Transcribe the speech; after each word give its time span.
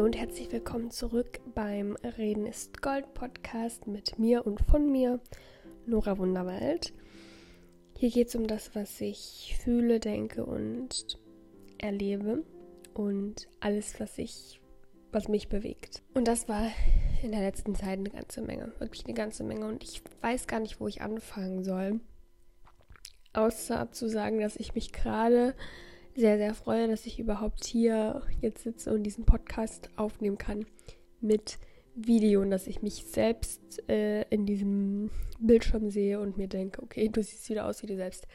Hallo 0.00 0.06
und 0.06 0.16
herzlich 0.16 0.50
willkommen 0.50 0.90
zurück 0.90 1.40
beim 1.54 1.94
Reden 2.16 2.46
ist 2.46 2.80
Gold 2.80 3.12
Podcast 3.12 3.86
mit 3.86 4.18
mir 4.18 4.46
und 4.46 4.58
von 4.62 4.90
mir, 4.90 5.20
Nora 5.84 6.16
Wunderwald. 6.16 6.94
Hier 7.98 8.10
geht 8.10 8.28
es 8.28 8.34
um 8.34 8.46
das, 8.46 8.74
was 8.74 8.98
ich 9.02 9.58
fühle, 9.62 10.00
denke 10.00 10.46
und 10.46 11.18
erlebe 11.76 12.44
und 12.94 13.46
alles, 13.60 14.00
was 14.00 14.16
ich, 14.16 14.62
was 15.12 15.28
mich 15.28 15.50
bewegt. 15.50 16.02
Und 16.14 16.26
das 16.26 16.48
war 16.48 16.70
in 17.22 17.32
der 17.32 17.42
letzten 17.42 17.74
Zeit 17.74 17.98
eine 17.98 18.08
ganze 18.08 18.40
Menge, 18.40 18.72
wirklich 18.78 19.04
eine 19.04 19.12
ganze 19.12 19.44
Menge. 19.44 19.66
Und 19.66 19.84
ich 19.84 20.02
weiß 20.22 20.46
gar 20.46 20.60
nicht, 20.60 20.80
wo 20.80 20.88
ich 20.88 21.02
anfangen 21.02 21.62
soll, 21.62 22.00
außer 23.34 23.92
zu 23.92 24.08
sagen, 24.08 24.40
dass 24.40 24.56
ich 24.56 24.74
mich 24.74 24.92
gerade 24.92 25.54
sehr, 26.14 26.38
sehr 26.38 26.54
freue, 26.54 26.88
dass 26.88 27.06
ich 27.06 27.18
überhaupt 27.18 27.64
hier 27.64 28.22
jetzt 28.40 28.64
sitze 28.64 28.92
und 28.92 29.02
diesen 29.02 29.24
Podcast 29.24 29.90
aufnehmen 29.96 30.38
kann 30.38 30.66
mit 31.20 31.58
Video 31.94 32.40
und 32.40 32.50
dass 32.50 32.66
ich 32.66 32.82
mich 32.82 33.04
selbst 33.06 33.88
äh, 33.88 34.22
in 34.30 34.46
diesem 34.46 35.10
Bildschirm 35.38 35.90
sehe 35.90 36.20
und 36.20 36.36
mir 36.36 36.48
denke, 36.48 36.82
okay, 36.82 37.08
du 37.08 37.22
siehst 37.22 37.48
wieder 37.48 37.66
aus 37.66 37.82
wie 37.82 37.86
du 37.86 37.96
selbst. 37.96 38.26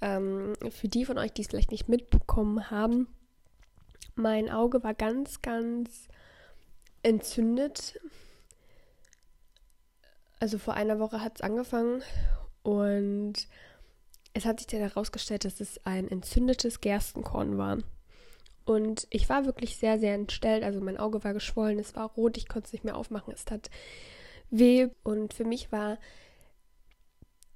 Ähm, 0.00 0.54
für 0.70 0.88
die 0.88 1.04
von 1.04 1.18
euch, 1.18 1.32
die 1.32 1.42
es 1.42 1.48
vielleicht 1.48 1.72
nicht 1.72 1.88
mitbekommen 1.88 2.70
haben, 2.70 3.08
mein 4.14 4.50
Auge 4.50 4.82
war 4.82 4.94
ganz, 4.94 5.42
ganz 5.42 6.08
entzündet. 7.02 8.00
Also 10.40 10.58
vor 10.58 10.74
einer 10.74 10.98
Woche 10.98 11.20
hat 11.20 11.36
es 11.36 11.40
angefangen 11.40 12.02
und 12.62 13.34
es 14.34 14.44
hat 14.44 14.60
sich 14.60 14.66
dann 14.66 14.80
herausgestellt, 14.80 15.44
dass 15.44 15.60
es 15.60 15.84
ein 15.84 16.08
entzündetes 16.08 16.80
Gerstenkorn 16.80 17.58
war. 17.58 17.78
Und 18.64 19.06
ich 19.10 19.28
war 19.28 19.46
wirklich 19.46 19.76
sehr, 19.76 19.98
sehr 19.98 20.14
entstellt. 20.14 20.62
Also 20.62 20.80
mein 20.80 20.98
Auge 20.98 21.24
war 21.24 21.32
geschwollen, 21.32 21.78
es 21.78 21.96
war 21.96 22.10
rot, 22.10 22.36
ich 22.36 22.48
konnte 22.48 22.66
es 22.66 22.72
nicht 22.72 22.84
mehr 22.84 22.96
aufmachen, 22.96 23.32
es 23.32 23.44
tat 23.44 23.70
weh. 24.50 24.88
Und 25.02 25.32
für 25.32 25.44
mich 25.44 25.72
war 25.72 25.98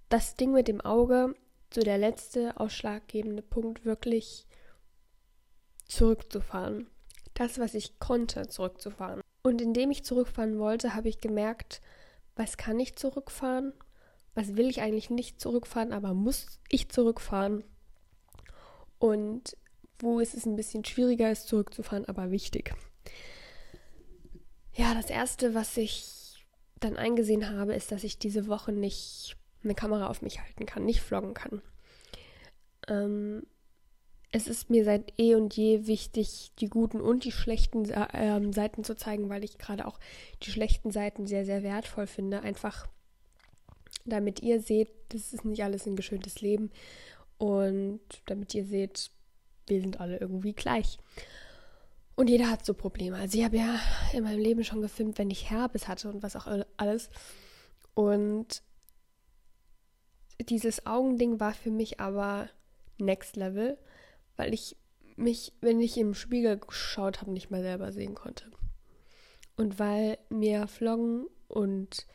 das 0.09 0.37
Ding 0.37 0.53
mit 0.53 0.69
dem 0.69 0.81
Auge 0.81 1.35
so 1.75 1.83
der 1.83 1.99
letzte 1.99 2.59
ausschlaggebende 2.59 3.43
Punkt, 3.43 3.85
wirklich 3.85 4.47
zurückzufahren. 5.87 6.87
Das, 7.35 7.59
was 7.59 7.75
ich 7.75 7.99
konnte, 7.99 8.49
zurückzufahren. 8.49 9.21
Und 9.43 9.61
indem 9.61 9.91
ich 9.91 10.05
zurückfahren 10.05 10.59
wollte, 10.59 10.95
habe 10.95 11.09
ich 11.09 11.21
gemerkt, 11.21 11.81
was 12.37 12.57
kann 12.57 12.79
ich 12.79 12.97
zurückfahren 12.97 13.73
was 14.35 14.57
will 14.57 14.69
ich 14.69 14.81
eigentlich 14.81 15.11
nicht 15.11 15.41
zurückfahren, 15.41 15.93
aber 15.93 16.15
muss 16.15 16.61
ich 16.69 16.89
zurückfahren? 16.89 17.65
Und 18.99 19.57
wo 19.99 20.21
ist 20.21 20.35
es 20.35 20.47
ein 20.47 20.57
bisschen 20.57 20.85
schwieriger 20.85 21.31
ist, 21.31 21.49
zurückzufahren, 21.49 22.07
aber 22.07 22.31
wichtig. 22.31 22.75
Ja, 24.75 24.95
das 24.95 25.11
Erste, 25.11 25.55
was 25.55 25.77
ich 25.77 26.47
dann 26.81 26.97
eingesehen 26.97 27.49
habe, 27.51 27.75
ist, 27.75 27.93
dass 27.93 28.05
ich 28.05 28.19
diese 28.19 28.47
Woche 28.49 28.73
nicht 28.73 29.37
eine 29.63 29.75
Kamera 29.75 30.09
auf 30.09 30.23
mich 30.23 30.41
halten 30.41 30.67
kann, 30.67 30.85
nicht 30.85 31.01
vloggen 31.01 31.35
kann. 31.35 31.63
Ähm, 32.89 33.47
es 34.33 34.49
ist 34.49 34.71
mir 34.71 34.85
seit 34.85 35.13
eh 35.21 35.35
und 35.35 35.55
je 35.55 35.87
wichtig, 35.87 36.53
die 36.59 36.69
guten 36.69 37.01
und 37.01 37.25
die 37.25 37.33
schlechten 37.33 37.89
äh, 37.91 38.53
Seiten 38.53 38.83
zu 38.83 38.97
zeigen, 38.97 39.29
weil 39.29 39.45
ich 39.45 39.59
gerade 39.59 39.87
auch 39.87 40.01
die 40.43 40.51
schlechten 40.51 40.91
Seiten 40.91 41.27
sehr, 41.27 41.45
sehr 41.45 41.63
wertvoll 41.63 42.07
finde. 42.07 42.41
Einfach 42.41 42.89
damit 44.05 44.41
ihr 44.41 44.61
seht, 44.61 44.91
das 45.11 45.33
ist 45.33 45.45
nicht 45.45 45.63
alles 45.63 45.87
ein 45.87 45.97
geschöntes 45.97 46.41
Leben 46.41 46.71
und 47.39 48.01
damit 48.27 48.55
ihr 48.55 48.65
seht, 48.65 49.11
wir 49.67 49.81
sind 49.81 50.01
alle 50.01 50.19
irgendwie 50.19 50.53
gleich. 50.53 50.99
Und 52.15 52.29
jeder 52.29 52.51
hat 52.51 52.65
so 52.65 52.75
Probleme. 52.75 53.17
Also 53.17 53.39
ich 53.39 53.45
habe 53.45 53.57
ja 53.57 53.81
in 54.13 54.25
meinem 54.25 54.41
Leben 54.41 54.65
schon 54.65 54.83
gefilmt, 54.83 55.19
wenn 55.19 55.31
ich 55.31 55.51
Herpes 55.51 55.89
hatte 55.89 56.09
und 56.11 56.23
was 56.23 56.37
auch 56.37 56.47
alles. 56.77 57.09
Und 57.95 58.63
dieses 60.41 60.87
Augending 60.87 61.41
war 61.41 61.55
für 61.55 61.71
mich 61.71 62.01
aber 62.01 62.49
next 62.99 63.37
level, 63.37 63.79
weil 64.37 64.53
ich 64.53 64.77
mich, 65.17 65.53
wenn 65.61 65.81
ich 65.81 65.97
im 65.97 66.15
Spiegel 66.15 66.59
geschaut 66.59 67.21
habe, 67.21 67.31
nicht 67.31 67.51
mehr 67.51 67.63
selber 67.63 67.93
sehen 67.93 68.15
konnte. 68.15 68.51
Und 69.57 69.79
weil 69.79 70.19
mir 70.31 70.67
Vloggen 70.67 71.27
und 71.49 72.07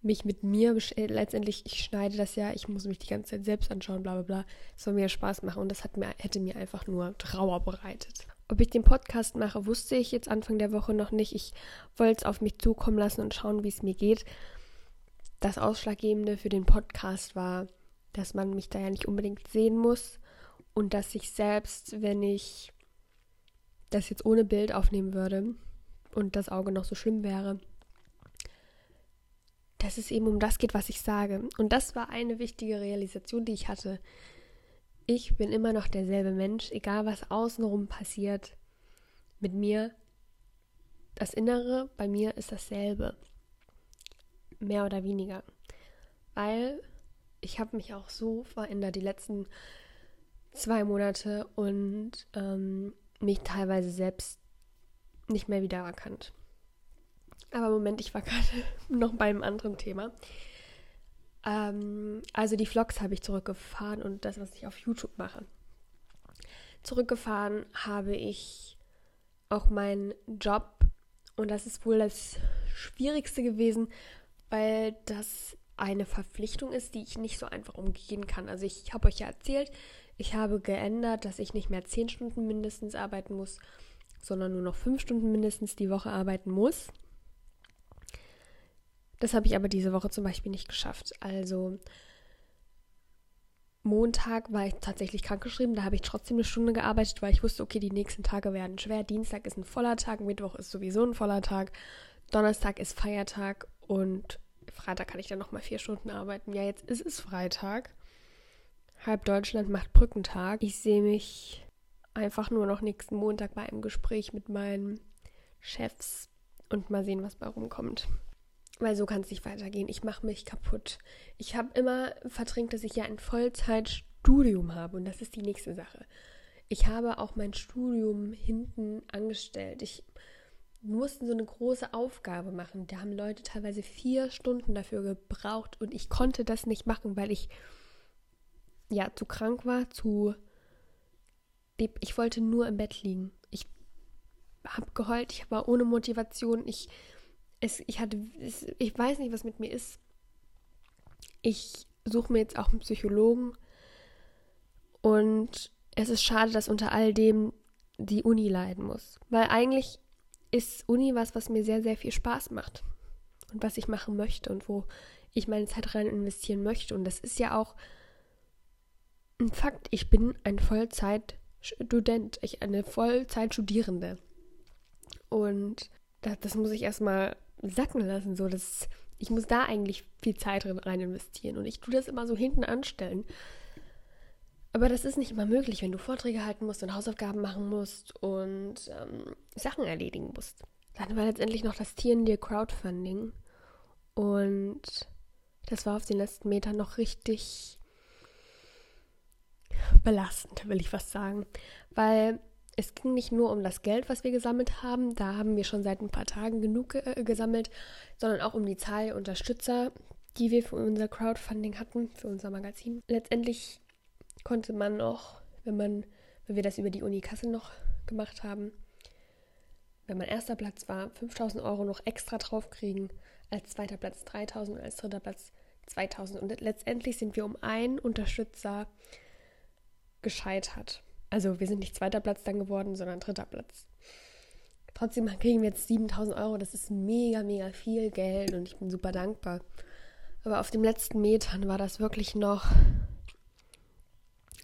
mich 0.00 0.24
mit 0.24 0.42
mir 0.42 0.76
äh, 0.96 1.06
letztendlich, 1.06 1.64
ich 1.66 1.84
schneide 1.84 2.16
das 2.16 2.36
ja, 2.36 2.52
ich 2.52 2.68
muss 2.68 2.84
mich 2.84 2.98
die 2.98 3.08
ganze 3.08 3.32
Zeit 3.32 3.44
selbst 3.44 3.70
anschauen, 3.70 4.02
bla 4.02 4.14
bla 4.14 4.22
bla. 4.22 4.44
Es 4.76 4.84
soll 4.84 4.94
mir 4.94 5.08
Spaß 5.08 5.42
machen 5.42 5.60
und 5.60 5.68
das 5.68 5.84
hat 5.84 5.96
mir, 5.96 6.14
hätte 6.18 6.40
mir 6.40 6.56
einfach 6.56 6.86
nur 6.86 7.16
Trauer 7.18 7.60
bereitet. 7.60 8.26
Ob 8.50 8.60
ich 8.60 8.70
den 8.70 8.84
Podcast 8.84 9.36
mache, 9.36 9.66
wusste 9.66 9.96
ich 9.96 10.10
jetzt 10.10 10.28
Anfang 10.28 10.58
der 10.58 10.72
Woche 10.72 10.94
noch 10.94 11.10
nicht. 11.10 11.34
Ich 11.34 11.52
wollte 11.96 12.18
es 12.18 12.24
auf 12.24 12.40
mich 12.40 12.58
zukommen 12.58 12.98
lassen 12.98 13.20
und 13.20 13.34
schauen, 13.34 13.62
wie 13.62 13.68
es 13.68 13.82
mir 13.82 13.94
geht. 13.94 14.24
Das 15.40 15.58
Ausschlaggebende 15.58 16.36
für 16.36 16.48
den 16.48 16.64
Podcast 16.64 17.36
war, 17.36 17.66
dass 18.12 18.34
man 18.34 18.50
mich 18.50 18.70
da 18.70 18.78
ja 18.78 18.90
nicht 18.90 19.06
unbedingt 19.06 19.46
sehen 19.48 19.76
muss 19.76 20.18
und 20.74 20.94
dass 20.94 21.14
ich 21.14 21.30
selbst, 21.30 22.00
wenn 22.00 22.22
ich 22.22 22.72
das 23.90 24.08
jetzt 24.08 24.24
ohne 24.24 24.44
Bild 24.44 24.72
aufnehmen 24.72 25.12
würde 25.12 25.54
und 26.14 26.36
das 26.36 26.48
Auge 26.48 26.72
noch 26.72 26.84
so 26.84 26.94
schlimm 26.94 27.22
wäre, 27.22 27.60
dass 29.78 29.98
es 29.98 30.10
eben 30.10 30.26
um 30.26 30.38
das 30.38 30.58
geht, 30.58 30.74
was 30.74 30.88
ich 30.88 31.00
sage. 31.00 31.48
Und 31.56 31.72
das 31.72 31.94
war 31.94 32.10
eine 32.10 32.38
wichtige 32.38 32.80
Realisation, 32.80 33.44
die 33.44 33.52
ich 33.52 33.68
hatte. 33.68 34.00
Ich 35.06 35.36
bin 35.36 35.52
immer 35.52 35.72
noch 35.72 35.88
derselbe 35.88 36.32
Mensch, 36.32 36.70
egal 36.72 37.06
was 37.06 37.30
außenrum 37.30 37.86
passiert. 37.86 38.56
Mit 39.40 39.54
mir, 39.54 39.92
das 41.14 41.32
Innere 41.32 41.90
bei 41.96 42.08
mir 42.08 42.36
ist 42.36 42.52
dasselbe. 42.52 43.16
Mehr 44.58 44.84
oder 44.84 45.04
weniger. 45.04 45.44
Weil 46.34 46.82
ich 47.40 47.60
habe 47.60 47.76
mich 47.76 47.94
auch 47.94 48.08
so 48.08 48.44
verändert 48.44 48.96
die 48.96 49.00
letzten 49.00 49.46
zwei 50.52 50.82
Monate 50.84 51.46
und 51.54 52.26
ähm, 52.34 52.92
mich 53.20 53.40
teilweise 53.40 53.90
selbst 53.90 54.40
nicht 55.28 55.48
mehr 55.48 55.62
wiedererkannt. 55.62 56.32
Aber 57.50 57.70
Moment, 57.70 58.00
ich 58.00 58.14
war 58.14 58.22
gerade 58.22 58.46
noch 58.88 59.14
bei 59.14 59.26
einem 59.26 59.42
anderen 59.42 59.76
Thema. 59.76 60.12
Ähm, 61.44 62.22
also 62.32 62.56
die 62.56 62.66
Vlogs 62.66 63.00
habe 63.00 63.14
ich 63.14 63.22
zurückgefahren 63.22 64.02
und 64.02 64.24
das, 64.24 64.38
was 64.40 64.54
ich 64.54 64.66
auf 64.66 64.78
YouTube 64.78 65.16
mache. 65.16 65.44
Zurückgefahren 66.82 67.66
habe 67.74 68.16
ich 68.16 68.78
auch 69.48 69.70
meinen 69.70 70.14
Job 70.26 70.78
und 71.36 71.50
das 71.50 71.66
ist 71.66 71.86
wohl 71.86 71.98
das 71.98 72.36
Schwierigste 72.74 73.42
gewesen, 73.42 73.88
weil 74.50 74.96
das 75.06 75.56
eine 75.76 76.06
Verpflichtung 76.06 76.72
ist, 76.72 76.94
die 76.94 77.02
ich 77.02 77.16
nicht 77.18 77.38
so 77.38 77.46
einfach 77.46 77.74
umgehen 77.74 78.26
kann. 78.26 78.48
Also 78.48 78.66
ich 78.66 78.92
habe 78.92 79.08
euch 79.08 79.18
ja 79.18 79.28
erzählt, 79.28 79.70
ich 80.16 80.34
habe 80.34 80.60
geändert, 80.60 81.24
dass 81.24 81.38
ich 81.38 81.54
nicht 81.54 81.70
mehr 81.70 81.84
zehn 81.84 82.08
Stunden 82.08 82.46
mindestens 82.46 82.94
arbeiten 82.96 83.34
muss, 83.34 83.60
sondern 84.20 84.52
nur 84.52 84.62
noch 84.62 84.74
fünf 84.74 85.00
Stunden 85.00 85.30
mindestens 85.30 85.76
die 85.76 85.90
Woche 85.90 86.10
arbeiten 86.10 86.50
muss. 86.50 86.88
Das 89.18 89.34
habe 89.34 89.46
ich 89.46 89.56
aber 89.56 89.68
diese 89.68 89.92
Woche 89.92 90.10
zum 90.10 90.24
Beispiel 90.24 90.52
nicht 90.52 90.68
geschafft. 90.68 91.12
Also 91.20 91.78
Montag 93.82 94.52
war 94.52 94.66
ich 94.66 94.74
tatsächlich 94.80 95.22
krankgeschrieben, 95.22 95.74
da 95.74 95.82
habe 95.82 95.94
ich 95.94 96.02
trotzdem 96.02 96.36
eine 96.36 96.44
Stunde 96.44 96.72
gearbeitet, 96.72 97.22
weil 97.22 97.32
ich 97.32 97.42
wusste, 97.42 97.62
okay, 97.62 97.78
die 97.78 97.90
nächsten 97.90 98.22
Tage 98.22 98.52
werden 98.52 98.78
schwer. 98.78 99.02
Dienstag 99.02 99.46
ist 99.46 99.56
ein 99.56 99.64
voller 99.64 99.96
Tag, 99.96 100.20
Mittwoch 100.20 100.54
ist 100.56 100.70
sowieso 100.70 101.04
ein 101.04 101.14
voller 101.14 101.42
Tag, 101.42 101.72
Donnerstag 102.30 102.78
ist 102.78 102.98
Feiertag 102.98 103.66
und 103.80 104.38
Freitag 104.72 105.08
kann 105.08 105.20
ich 105.20 105.28
dann 105.28 105.38
nochmal 105.38 105.62
vier 105.62 105.78
Stunden 105.78 106.10
arbeiten. 106.10 106.52
Ja, 106.52 106.62
jetzt 106.62 106.84
ist 106.84 107.04
es 107.04 107.20
Freitag. 107.20 107.90
Halb 109.06 109.24
Deutschland 109.24 109.68
macht 109.68 109.92
Brückentag. 109.92 110.62
Ich 110.62 110.80
sehe 110.80 111.00
mich 111.00 111.64
einfach 112.14 112.50
nur 112.50 112.66
noch 112.66 112.82
nächsten 112.82 113.16
Montag 113.16 113.54
bei 113.54 113.62
einem 113.62 113.80
Gespräch 113.80 114.32
mit 114.32 114.48
meinen 114.48 115.00
Chefs 115.60 116.28
und 116.68 116.90
mal 116.90 117.04
sehen, 117.04 117.22
was 117.22 117.36
bei 117.36 117.46
rumkommt. 117.46 118.08
Weil 118.80 118.96
so 118.96 119.06
kann 119.06 119.22
es 119.22 119.30
nicht 119.30 119.44
weitergehen. 119.44 119.88
Ich 119.88 120.04
mache 120.04 120.24
mich 120.24 120.44
kaputt. 120.44 120.98
Ich 121.36 121.56
habe 121.56 121.68
immer 121.74 122.12
verdrängt, 122.26 122.72
dass 122.72 122.84
ich 122.84 122.94
ja 122.94 123.04
ein 123.04 123.18
Vollzeitstudium 123.18 124.74
habe 124.74 124.96
und 124.96 125.04
das 125.04 125.20
ist 125.20 125.36
die 125.36 125.42
nächste 125.42 125.74
Sache. 125.74 126.04
Ich 126.68 126.86
habe 126.86 127.18
auch 127.18 127.34
mein 127.34 127.54
Studium 127.54 128.32
hinten 128.32 129.02
angestellt. 129.10 129.82
Ich 129.82 130.04
musste 130.80 131.26
so 131.26 131.32
eine 131.32 131.44
große 131.44 131.92
Aufgabe 131.92 132.52
machen. 132.52 132.86
Da 132.86 133.00
haben 133.00 133.12
Leute 133.12 133.42
teilweise 133.42 133.82
vier 133.82 134.30
Stunden 134.30 134.74
dafür 134.74 135.02
gebraucht 135.02 135.80
und 135.80 135.92
ich 135.92 136.08
konnte 136.08 136.44
das 136.44 136.66
nicht 136.66 136.86
machen, 136.86 137.16
weil 137.16 137.32
ich 137.32 137.48
ja 138.90 139.10
zu 139.14 139.26
krank 139.26 139.66
war, 139.66 139.90
zu 139.90 140.34
ich 142.00 142.18
wollte 142.18 142.40
nur 142.40 142.66
im 142.66 142.76
Bett 142.76 143.02
liegen. 143.02 143.30
Ich 143.50 143.66
habe 144.66 144.90
geheult, 144.94 145.32
ich 145.32 145.50
war 145.50 145.68
ohne 145.68 145.84
Motivation, 145.84 146.66
ich 146.66 146.88
es, 147.60 147.82
ich 147.86 148.00
hatte, 148.00 148.20
es, 148.40 148.66
ich 148.78 148.96
weiß 148.96 149.18
nicht, 149.18 149.32
was 149.32 149.44
mit 149.44 149.60
mir 149.60 149.70
ist. 149.70 149.98
Ich 151.42 151.86
suche 152.04 152.32
mir 152.32 152.40
jetzt 152.40 152.58
auch 152.58 152.70
einen 152.70 152.80
Psychologen 152.80 153.52
und 155.00 155.70
es 155.94 156.08
ist 156.08 156.22
schade, 156.22 156.52
dass 156.52 156.68
unter 156.68 156.92
all 156.92 157.12
dem 157.12 157.52
die 157.98 158.22
Uni 158.22 158.48
leiden 158.48 158.84
muss. 158.84 159.18
Weil 159.28 159.48
eigentlich 159.48 159.98
ist 160.50 160.88
Uni 160.88 161.14
was, 161.14 161.34
was 161.34 161.48
mir 161.48 161.64
sehr, 161.64 161.82
sehr 161.82 161.96
viel 161.96 162.12
Spaß 162.12 162.50
macht 162.50 162.84
und 163.52 163.62
was 163.62 163.76
ich 163.76 163.88
machen 163.88 164.16
möchte 164.16 164.50
und 164.50 164.68
wo 164.68 164.84
ich 165.32 165.48
meine 165.48 165.66
Zeit 165.66 165.94
rein 165.94 166.06
investieren 166.06 166.62
möchte. 166.62 166.94
Und 166.94 167.04
das 167.04 167.18
ist 167.18 167.38
ja 167.38 167.58
auch 167.58 167.74
ein 169.40 169.48
Fakt. 169.48 169.88
Ich 169.90 170.10
bin 170.10 170.36
ein 170.44 170.58
Vollzeitstudent, 170.58 172.38
ich 172.42 172.62
eine 172.62 172.84
Vollzeitstudierende. 172.84 174.18
Und 175.28 175.90
das, 176.22 176.38
das 176.40 176.54
muss 176.54 176.70
ich 176.70 176.82
erstmal 176.82 177.36
sacken 177.62 178.00
lassen. 178.00 178.36
So, 178.36 178.48
das, 178.48 178.88
ich 179.18 179.30
muss 179.30 179.46
da 179.46 179.64
eigentlich 179.64 180.04
viel 180.22 180.36
Zeit 180.36 180.66
rein 180.66 181.00
investieren. 181.00 181.56
Und 181.56 181.66
ich 181.66 181.80
tue 181.80 181.94
das 181.94 182.08
immer 182.08 182.26
so 182.26 182.36
hinten 182.36 182.64
anstellen. 182.64 183.24
Aber 184.72 184.88
das 184.88 185.04
ist 185.04 185.16
nicht 185.16 185.30
immer 185.30 185.46
möglich, 185.46 185.82
wenn 185.82 185.92
du 185.92 185.98
Vorträge 185.98 186.44
halten 186.44 186.66
musst 186.66 186.82
und 186.82 186.94
Hausaufgaben 186.94 187.40
machen 187.40 187.68
musst 187.68 188.14
und 188.22 188.76
ähm, 188.88 189.34
Sachen 189.54 189.84
erledigen 189.84 190.32
musst. 190.34 190.62
Dann 190.94 191.16
war 191.16 191.24
letztendlich 191.24 191.64
noch 191.64 191.74
das 191.74 191.94
Tier 191.94 192.36
Crowdfunding. 192.36 193.32
Und 194.14 195.08
das 195.66 195.86
war 195.86 195.96
auf 195.96 196.04
den 196.04 196.18
letzten 196.18 196.48
Metern 196.48 196.76
noch 196.76 196.98
richtig 196.98 197.78
belastend, 200.02 200.68
will 200.68 200.80
ich 200.80 200.90
fast 200.90 201.10
sagen. 201.10 201.46
Weil 201.90 202.40
es 202.78 202.94
ging 202.94 203.12
nicht 203.12 203.32
nur 203.32 203.50
um 203.50 203.64
das 203.64 203.82
Geld, 203.82 204.08
was 204.08 204.22
wir 204.22 204.30
gesammelt 204.30 204.84
haben, 204.84 205.16
da 205.16 205.34
haben 205.34 205.56
wir 205.56 205.64
schon 205.64 205.82
seit 205.82 206.00
ein 206.00 206.10
paar 206.10 206.26
Tagen 206.26 206.60
genug 206.60 206.94
äh, 206.94 207.24
gesammelt, 207.24 207.70
sondern 208.18 208.40
auch 208.40 208.54
um 208.54 208.64
die 208.64 208.76
Zahl 208.76 209.12
Unterstützer, 209.12 209.90
die 210.36 210.52
wir 210.52 210.62
für 210.62 210.76
unser 210.76 211.08
Crowdfunding 211.08 211.80
hatten, 211.80 212.08
für 212.14 212.28
unser 212.28 212.50
Magazin. 212.50 213.02
Letztendlich 213.08 213.80
konnte 214.44 214.72
man 214.72 214.96
noch, 214.96 215.42
wenn 215.64 215.76
man, 215.76 216.06
wenn 216.46 216.54
wir 216.54 216.62
das 216.62 216.78
über 216.78 216.90
die 216.90 217.02
Uni 217.02 217.20
Kassel 217.20 217.50
noch 217.50 217.72
gemacht 218.06 218.44
haben, 218.44 218.70
wenn 220.06 220.16
man 220.16 220.28
erster 220.28 220.54
Platz 220.54 220.88
war, 220.88 221.10
5000 221.10 221.62
Euro 221.64 221.84
noch 221.84 222.00
extra 222.04 222.38
draufkriegen, 222.38 223.12
als 223.50 223.70
zweiter 223.70 223.96
Platz 223.96 224.24
3000 224.24 224.78
und 224.78 224.84
als 224.84 224.96
dritter 224.96 225.18
Platz 225.18 225.52
2000. 225.86 226.40
Und 226.40 226.60
letztendlich 226.60 227.18
sind 227.18 227.34
wir 227.34 227.44
um 227.44 227.56
einen 227.60 227.98
Unterstützer 227.98 228.86
gescheitert. 230.22 231.02
Also 231.30 231.60
wir 231.60 231.66
sind 231.66 231.80
nicht 231.80 231.94
zweiter 231.94 232.20
Platz 232.20 232.42
dann 232.42 232.58
geworden, 232.58 232.96
sondern 232.96 233.20
dritter 233.20 233.46
Platz. 233.46 233.86
Trotzdem 234.94 235.26
kriegen 235.38 235.62
wir 235.62 235.68
jetzt 235.68 235.86
7000 235.86 236.36
Euro. 236.36 236.58
Das 236.58 236.74
ist 236.74 236.90
mega, 236.90 237.42
mega 237.42 237.70
viel 237.70 238.10
Geld 238.10 238.54
und 238.54 238.66
ich 238.66 238.76
bin 238.76 238.90
super 238.90 239.12
dankbar. 239.12 239.60
Aber 240.44 240.60
auf 240.60 240.70
den 240.70 240.82
letzten 240.82 241.20
Metern 241.20 241.68
war 241.68 241.78
das 241.78 242.00
wirklich 242.00 242.34
noch 242.34 242.66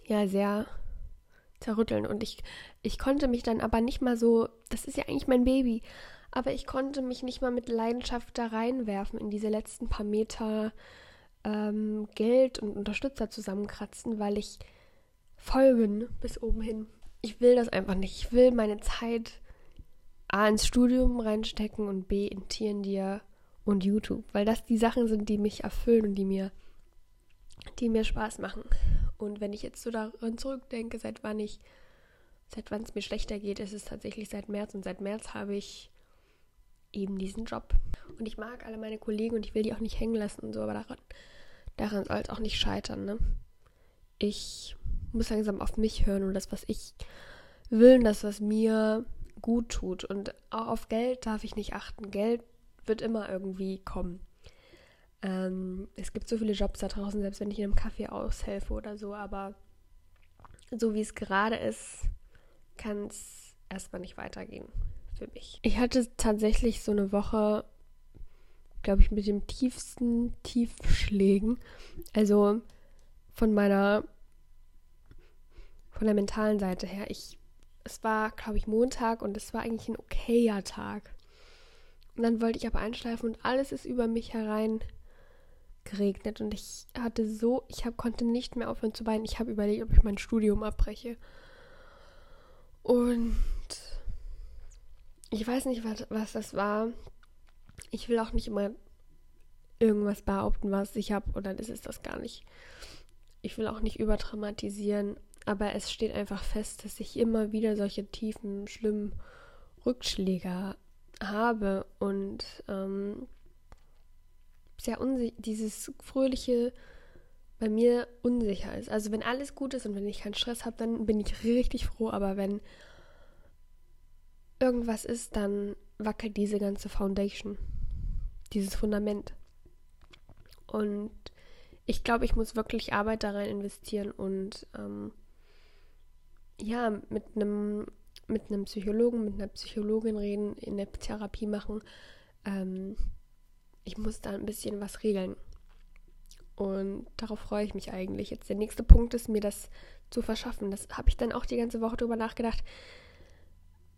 ja 0.07 0.27
sehr 0.27 0.65
zerrütteln. 1.59 2.05
Und 2.05 2.23
ich, 2.23 2.43
ich 2.81 2.97
konnte 2.97 3.27
mich 3.27 3.43
dann 3.43 3.61
aber 3.61 3.81
nicht 3.81 4.01
mal 4.01 4.17
so, 4.17 4.49
das 4.69 4.85
ist 4.85 4.97
ja 4.97 5.05
eigentlich 5.07 5.27
mein 5.27 5.45
Baby, 5.45 5.81
aber 6.31 6.51
ich 6.51 6.65
konnte 6.65 7.01
mich 7.01 7.23
nicht 7.23 7.41
mal 7.41 7.51
mit 7.51 7.69
Leidenschaft 7.69 8.37
da 8.37 8.47
reinwerfen 8.47 9.19
in 9.19 9.29
diese 9.29 9.49
letzten 9.49 9.87
paar 9.87 10.05
Meter 10.05 10.73
ähm, 11.43 12.07
Geld 12.15 12.59
und 12.59 12.75
Unterstützer 12.75 13.29
zusammenkratzen, 13.29 14.19
weil 14.19 14.37
ich 14.37 14.59
folgen 15.45 16.07
bis 16.21 16.41
oben 16.41 16.61
hin. 16.61 16.87
Ich 17.21 17.39
will 17.39 17.55
das 17.55 17.69
einfach 17.69 17.95
nicht. 17.95 18.17
Ich 18.17 18.31
will 18.31 18.51
meine 18.51 18.79
Zeit 18.79 19.41
A 20.27 20.47
ins 20.47 20.65
Studium 20.65 21.19
reinstecken 21.19 21.87
und 21.87 22.07
B 22.07 22.25
in 22.27 22.47
Tierendir 22.47 23.21
und 23.63 23.85
YouTube, 23.85 24.25
weil 24.33 24.43
das 24.43 24.65
die 24.65 24.77
Sachen 24.77 25.07
sind, 25.07 25.29
die 25.29 25.37
mich 25.37 25.63
erfüllen 25.63 26.07
und 26.07 26.15
die 26.15 26.25
mir, 26.25 26.51
die 27.79 27.89
mir 27.89 28.03
Spaß 28.03 28.39
machen. 28.39 28.63
Und 29.17 29.39
wenn 29.39 29.53
ich 29.53 29.61
jetzt 29.61 29.81
so 29.81 29.91
daran 29.91 30.37
zurückdenke, 30.37 30.97
seit 30.99 31.23
wann 31.23 31.39
ich, 31.39 31.59
seit 32.47 32.71
wann 32.71 32.81
es 32.81 32.95
mir 32.95 33.01
schlechter 33.01 33.39
geht, 33.39 33.59
ist 33.59 33.73
es 33.73 33.85
tatsächlich 33.85 34.29
seit 34.29 34.49
März. 34.49 34.73
Und 34.73 34.83
seit 34.83 34.99
März 34.99 35.33
habe 35.33 35.55
ich 35.55 35.91
eben 36.91 37.17
diesen 37.17 37.45
Job. 37.45 37.73
Und 38.17 38.27
ich 38.27 38.37
mag 38.37 38.65
alle 38.65 38.77
meine 38.77 38.97
Kollegen 38.97 39.35
und 39.35 39.45
ich 39.45 39.53
will 39.53 39.63
die 39.63 39.73
auch 39.73 39.79
nicht 39.79 39.99
hängen 39.99 40.15
lassen 40.15 40.41
und 40.41 40.53
so, 40.53 40.61
aber 40.61 40.73
daran, 40.73 40.97
daran 41.77 42.05
soll 42.05 42.17
es 42.17 42.29
auch 42.29 42.39
nicht 42.39 42.59
scheitern, 42.59 43.05
ne? 43.05 43.17
Ich 44.17 44.75
muss 45.15 45.29
langsam 45.29 45.61
auf 45.61 45.77
mich 45.77 46.05
hören 46.05 46.23
und 46.23 46.33
das, 46.33 46.51
was 46.51 46.63
ich 46.67 46.93
will 47.69 47.97
und 47.97 48.03
das, 48.03 48.23
was 48.23 48.39
mir 48.39 49.05
gut 49.41 49.69
tut. 49.69 50.03
Und 50.03 50.35
auch 50.49 50.67
auf 50.67 50.89
Geld 50.89 51.25
darf 51.25 51.43
ich 51.43 51.55
nicht 51.55 51.73
achten. 51.73 52.11
Geld 52.11 52.43
wird 52.85 53.01
immer 53.01 53.29
irgendwie 53.29 53.79
kommen. 53.79 54.19
Ähm, 55.21 55.87
es 55.95 56.13
gibt 56.13 56.27
so 56.27 56.37
viele 56.37 56.53
Jobs 56.53 56.79
da 56.79 56.87
draußen, 56.87 57.21
selbst 57.21 57.39
wenn 57.39 57.49
ich 57.49 57.59
in 57.59 57.65
einem 57.65 57.75
Kaffee 57.75 58.07
aushelfe 58.07 58.73
oder 58.73 58.97
so, 58.97 59.15
aber 59.15 59.55
so 60.77 60.93
wie 60.93 61.01
es 61.01 61.15
gerade 61.15 61.55
ist, 61.55 62.01
kann 62.77 63.07
es 63.07 63.55
erstmal 63.69 64.01
nicht 64.01 64.17
weitergehen 64.17 64.67
für 65.17 65.27
mich. 65.33 65.59
Ich 65.61 65.77
hatte 65.77 66.07
tatsächlich 66.17 66.83
so 66.83 66.91
eine 66.91 67.11
Woche, 67.11 67.65
glaube 68.83 69.01
ich, 69.01 69.11
mit 69.11 69.25
dem 69.25 69.47
tiefsten 69.47 70.33
Tiefschlägen. 70.43 71.57
Also 72.13 72.61
von 73.33 73.53
meiner, 73.53 74.03
von 75.97 76.05
der 76.07 76.13
mentalen 76.13 76.59
Seite 76.59 76.87
her. 76.87 77.09
Ich, 77.09 77.37
es 77.83 78.03
war, 78.03 78.31
glaube 78.31 78.57
ich, 78.57 78.67
Montag 78.67 79.21
und 79.21 79.37
es 79.37 79.53
war 79.53 79.61
eigentlich 79.61 79.89
ein 79.89 79.97
okayer 79.97 80.63
Tag. 80.63 81.13
Und 82.15 82.23
dann 82.23 82.41
wollte 82.41 82.57
ich 82.57 82.67
aber 82.67 82.79
einschleifen 82.79 83.29
und 83.29 83.45
alles 83.45 83.71
ist 83.71 83.85
über 83.85 84.07
mich 84.07 84.33
herein 84.33 84.79
geregnet 85.83 86.41
und 86.41 86.53
ich 86.53 86.87
hatte 86.97 87.29
so, 87.29 87.63
ich 87.67 87.85
hab, 87.85 87.95
konnte 87.95 88.25
nicht 88.25 88.55
mehr 88.55 88.69
aufhören 88.69 88.93
zu 88.93 89.05
weinen. 89.05 89.25
Ich 89.25 89.39
habe 89.39 89.51
überlegt, 89.51 89.83
ob 89.83 89.91
ich 89.91 90.03
mein 90.03 90.17
Studium 90.17 90.63
abbreche. 90.63 91.17
Und 92.81 93.35
ich 95.29 95.47
weiß 95.47 95.65
nicht, 95.65 95.83
was, 95.83 96.07
was 96.09 96.31
das 96.33 96.53
war. 96.53 96.87
Ich 97.91 98.09
will 98.09 98.19
auch 98.19 98.31
nicht 98.31 98.47
immer 98.47 98.71
irgendwas 99.79 100.21
behaupten, 100.21 100.71
was 100.71 100.95
ich 100.95 101.11
habe, 101.11 101.31
und 101.33 101.45
dann 101.45 101.57
ist 101.57 101.69
es 101.69 101.81
das 101.81 102.01
gar 102.01 102.19
nicht. 102.19 102.43
Ich 103.41 103.57
will 103.57 103.67
auch 103.67 103.81
nicht 103.81 103.99
überdramatisieren, 103.99 105.17
aber 105.45 105.75
es 105.75 105.91
steht 105.91 106.13
einfach 106.13 106.43
fest, 106.43 106.85
dass 106.85 106.99
ich 106.99 107.17
immer 107.17 107.51
wieder 107.51 107.75
solche 107.75 108.05
tiefen, 108.05 108.67
schlimmen 108.67 109.13
Rückschläge 109.85 110.75
habe 111.21 111.85
und 111.99 112.63
ähm, 112.67 113.27
sehr 114.77 114.99
dieses 115.37 115.91
fröhliche 116.03 116.73
bei 117.59 117.69
mir 117.69 118.07
unsicher 118.21 118.77
ist. 118.77 118.89
Also 118.89 119.11
wenn 119.11 119.23
alles 119.23 119.55
gut 119.55 119.73
ist 119.73 119.85
und 119.85 119.95
wenn 119.95 120.07
ich 120.07 120.21
keinen 120.21 120.33
Stress 120.33 120.65
habe, 120.65 120.75
dann 120.77 121.05
bin 121.05 121.19
ich 121.19 121.43
richtig 121.43 121.85
froh, 121.85 122.09
aber 122.09 122.35
wenn 122.37 122.59
irgendwas 124.59 125.05
ist, 125.05 125.35
dann 125.35 125.75
wackelt 125.97 126.35
diese 126.37 126.59
ganze 126.59 126.89
Foundation, 126.89 127.57
dieses 128.51 128.75
Fundament. 128.75 129.33
Und 130.67 131.11
ich 131.85 132.03
glaube, 132.03 132.25
ich 132.25 132.35
muss 132.35 132.55
wirklich 132.55 132.93
Arbeit 132.93 133.23
da 133.23 133.31
rein 133.31 133.49
investieren 133.49 134.11
und 134.11 134.67
ähm, 134.77 135.13
ja, 136.59 137.01
mit 137.09 137.23
einem 137.35 137.85
mit 138.27 138.49
einem 138.49 138.65
Psychologen, 138.65 139.23
mit 139.23 139.35
einer 139.35 139.47
Psychologin 139.47 140.17
reden, 140.17 140.55
in 140.55 140.77
der 140.77 140.91
Therapie 140.91 141.45
machen, 141.45 141.83
ähm, 142.43 142.95
ich 143.83 143.97
muss 143.97 144.21
da 144.21 144.31
ein 144.31 144.45
bisschen 144.45 144.79
was 144.81 145.03
regeln. 145.03 145.35
Und 146.55 147.05
darauf 147.17 147.39
freue 147.39 147.65
ich 147.65 147.73
mich 147.73 147.91
eigentlich. 147.91 148.29
Jetzt 148.29 148.49
der 148.49 148.55
nächste 148.55 148.83
Punkt 148.83 149.13
ist, 149.13 149.29
mir 149.29 149.41
das 149.41 149.69
zu 150.09 150.21
verschaffen. 150.21 150.71
Das 150.71 150.87
habe 150.91 151.09
ich 151.09 151.17
dann 151.17 151.33
auch 151.33 151.45
die 151.45 151.57
ganze 151.57 151.81
Woche 151.81 151.97
drüber 151.97 152.15
nachgedacht. 152.15 152.63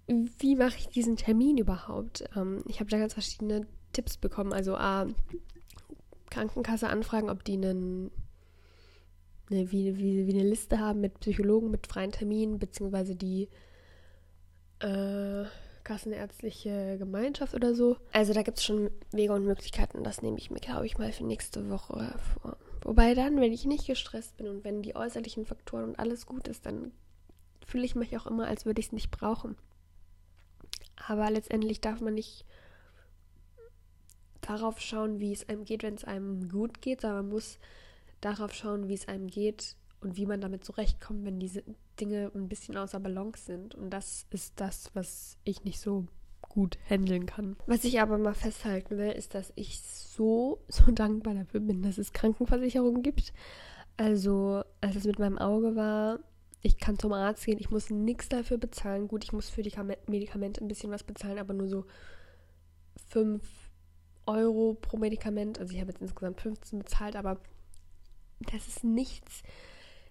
Wie 0.08 0.56
mache 0.56 0.78
ich 0.78 0.90
diesen 0.90 1.18
Termin 1.18 1.58
überhaupt? 1.58 2.24
Ähm, 2.36 2.64
ich 2.68 2.80
habe 2.80 2.90
da 2.90 2.98
ganz 2.98 3.14
verschiedene 3.14 3.68
Tipps 3.94 4.18
bekommen. 4.18 4.54
Also 4.54 4.76
A, 4.76 5.08
Krankenkasse 6.30 6.90
anfragen, 6.90 7.30
ob 7.30 7.44
die 7.44 7.54
einen, 7.54 8.12
eine, 9.50 9.72
wie, 9.72 9.98
wie, 9.98 10.27
wie 10.27 10.34
eine 10.34 10.48
Liste 10.48 10.80
haben 10.80 11.01
mit 11.01 11.20
Psychologen, 11.20 11.72
mit 11.72 11.88
freien 11.88 12.12
Terminen, 12.12 12.60
beziehungsweise 12.60 13.16
die 13.16 13.50
äh, 14.80 15.46
Kassenärztliche 15.84 16.98
Gemeinschaft 16.98 17.54
oder 17.54 17.74
so. 17.74 17.98
Also 18.12 18.34
da 18.34 18.42
gibt 18.42 18.58
es 18.58 18.66
schon 18.66 18.92
Wege 19.12 19.34
und 19.34 19.46
Möglichkeiten. 19.46 20.04
Das 20.04 20.22
nehme 20.22 20.38
ich 20.38 20.51
mir, 20.51 20.60
glaube 20.60 20.86
ich, 20.86 20.98
mal 20.98 21.12
für 21.12 21.24
nächste 21.24 21.70
Woche 21.70 22.13
vor. 22.34 22.58
Wobei 22.82 23.13
dann, 23.13 23.39
wenn 23.39 23.54
ich 23.54 23.66
nicht 23.66 23.88
gestresst 23.88 24.38
bin 24.38 24.48
und 24.48 24.63
wenn 24.63 24.82
die 24.82 24.96
äußerlichen 24.96 25.46
Faktoren 25.46 25.86
und 25.86 26.00
alles 26.00 26.25
gut 26.25 26.48
ist, 26.48 26.66
dann 26.66 26.92
fühle 27.66 27.86
ich 27.86 27.96
mich 27.96 28.18
auch 28.18 28.27
immer, 28.27 28.48
als 28.48 28.66
würde 28.66 28.80
ich 28.80 28.88
es 28.88 28.92
nicht 28.92 29.12
brauchen. 29.12 29.56
Aber 31.08 31.30
letztendlich 31.32 31.80
darf 31.80 32.01
man 32.01 32.16
nicht 32.16 32.46
darauf 34.42 34.80
schauen, 34.80 35.20
wie 35.20 35.34
es 35.34 35.48
einem 35.48 35.66
geht, 35.66 35.84
wenn 35.84 35.96
es 35.96 36.04
einem 36.04 36.50
gut 36.50 36.82
geht, 36.82 37.01
sondern 37.01 37.25
man 37.25 37.34
muss 37.34 37.60
darauf 38.22 38.54
schauen, 38.54 38.88
wie 38.88 38.94
es 38.94 39.08
einem 39.08 39.28
geht, 39.28 39.76
und 40.02 40.18
wie 40.18 40.26
man 40.26 40.42
damit 40.42 40.64
zurechtkommt, 40.64 41.26
wenn 41.26 41.40
diese 41.40 41.64
Dinge 42.00 42.32
ein 42.36 42.48
bisschen 42.48 42.78
außer 42.78 43.00
Balance 43.00 43.46
sind. 43.46 43.76
Und 43.76 43.90
das 43.90 44.26
ist 44.30 44.54
das, 44.58 44.92
was 44.94 45.38
ich 45.44 45.64
nicht 45.64 45.80
so 45.80 46.06
gut 46.42 46.78
handeln 46.90 47.26
kann. 47.26 47.58
Was 47.66 47.84
ich 47.84 48.00
aber 48.00 48.18
mal 48.18 48.36
festhalten 48.36 48.98
will, 48.98 49.12
ist, 49.12 49.34
dass 49.34 49.52
ich 49.56 49.82
so, 49.82 50.60
so 50.68 50.92
dankbar 50.92 51.34
dafür 51.34 51.60
bin, 51.60 51.82
dass 51.82 51.98
es 51.98 52.14
Krankenversicherungen 52.14 53.02
gibt. 53.02 53.34
Also, 53.98 54.64
als 54.82 54.96
es 54.96 55.06
mit 55.06 55.20
meinem 55.20 55.40
Auge 55.40 55.76
war, 55.76 56.20
Ich 56.62 56.78
kann 56.78 57.00
zum 57.00 57.14
Arzt 57.14 57.46
gehen, 57.46 57.60
ich 57.60 57.70
muss 57.70 57.90
nichts 57.90 58.30
dafür 58.30 58.58
bezahlen. 58.58 59.08
Gut, 59.08 59.24
ich 59.24 59.32
muss 59.32 59.50
für 59.50 59.62
die 59.62 59.74
Medikamente 60.08 60.64
ein 60.64 60.68
bisschen 60.68 60.92
was 60.92 61.04
bezahlen, 61.04 61.40
aber 61.40 61.54
nur 61.54 61.68
so 61.68 61.86
5 63.10 63.42
Euro 64.26 64.76
pro 64.80 64.98
Medikament. 64.98 65.60
Also 65.60 65.74
ich 65.74 65.80
habe 65.80 65.92
jetzt 65.92 66.02
insgesamt 66.02 66.42
15 66.42 66.80
bezahlt, 66.80 67.16
aber 67.16 67.40
das 68.39 68.67
ist 68.67 68.84
nichts 68.84 69.44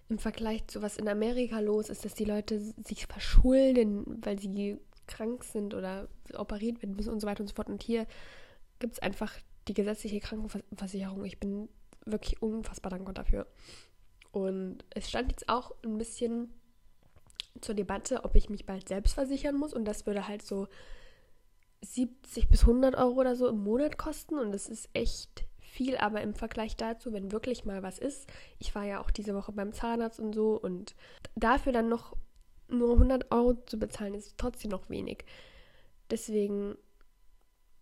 im 0.09 0.19
Vergleich 0.19 0.65
zu 0.67 0.81
was 0.81 0.97
in 0.97 1.07
Amerika 1.07 1.59
los 1.59 1.89
ist, 1.89 2.05
dass 2.05 2.13
die 2.13 2.25
Leute 2.25 2.59
sich 2.59 3.07
verschulden, 3.07 4.21
weil 4.23 4.39
sie 4.39 4.77
krank 5.05 5.43
sind 5.43 5.73
oder 5.73 6.07
operiert 6.33 6.81
werden 6.81 6.95
müssen 6.95 7.11
und 7.11 7.19
so 7.19 7.27
weiter 7.27 7.41
und 7.41 7.47
so 7.47 7.55
fort. 7.55 7.69
Und 7.69 7.83
hier 7.83 8.05
gibt 8.79 8.93
es 8.93 8.99
einfach 8.99 9.33
die 9.67 9.73
gesetzliche 9.73 10.19
Krankenversicherung. 10.19 11.25
Ich 11.25 11.39
bin 11.39 11.69
wirklich 12.05 12.41
unfassbar 12.41 12.89
dankbar 12.89 13.13
dafür. 13.13 13.47
Und 14.31 14.85
es 14.91 15.09
stand 15.09 15.31
jetzt 15.31 15.49
auch 15.49 15.71
ein 15.83 15.97
bisschen 15.97 16.53
zur 17.61 17.75
Debatte, 17.75 18.23
ob 18.23 18.35
ich 18.35 18.49
mich 18.49 18.65
bald 18.65 18.87
selbst 18.87 19.13
versichern 19.13 19.55
muss. 19.55 19.73
Und 19.73 19.85
das 19.85 20.05
würde 20.05 20.27
halt 20.27 20.41
so 20.41 20.67
70 21.81 22.49
bis 22.49 22.61
100 22.61 22.95
Euro 22.95 23.19
oder 23.19 23.35
so 23.35 23.47
im 23.47 23.63
Monat 23.63 23.97
kosten. 23.97 24.37
Und 24.37 24.51
das 24.51 24.67
ist 24.67 24.89
echt 24.93 25.45
viel. 25.77 25.97
Aber 25.97 26.21
im 26.21 26.33
Vergleich 26.33 26.75
dazu, 26.75 27.13
wenn 27.13 27.31
wirklich 27.31 27.65
mal 27.65 27.83
was 27.83 27.99
ist, 27.99 28.27
ich 28.59 28.73
war 28.75 28.83
ja 28.83 28.99
auch 28.99 29.11
diese 29.11 29.35
Woche 29.35 29.51
beim 29.51 29.73
Zahnarzt 29.73 30.19
und 30.19 30.33
so. 30.33 30.59
Und 30.59 30.95
dafür 31.35 31.71
dann 31.71 31.87
noch 31.87 32.17
nur 32.67 32.93
100 32.93 33.31
Euro 33.31 33.53
zu 33.65 33.77
bezahlen, 33.77 34.13
ist 34.15 34.37
trotzdem 34.37 34.71
noch 34.71 34.89
wenig. 34.89 35.23
Deswegen 36.09 36.75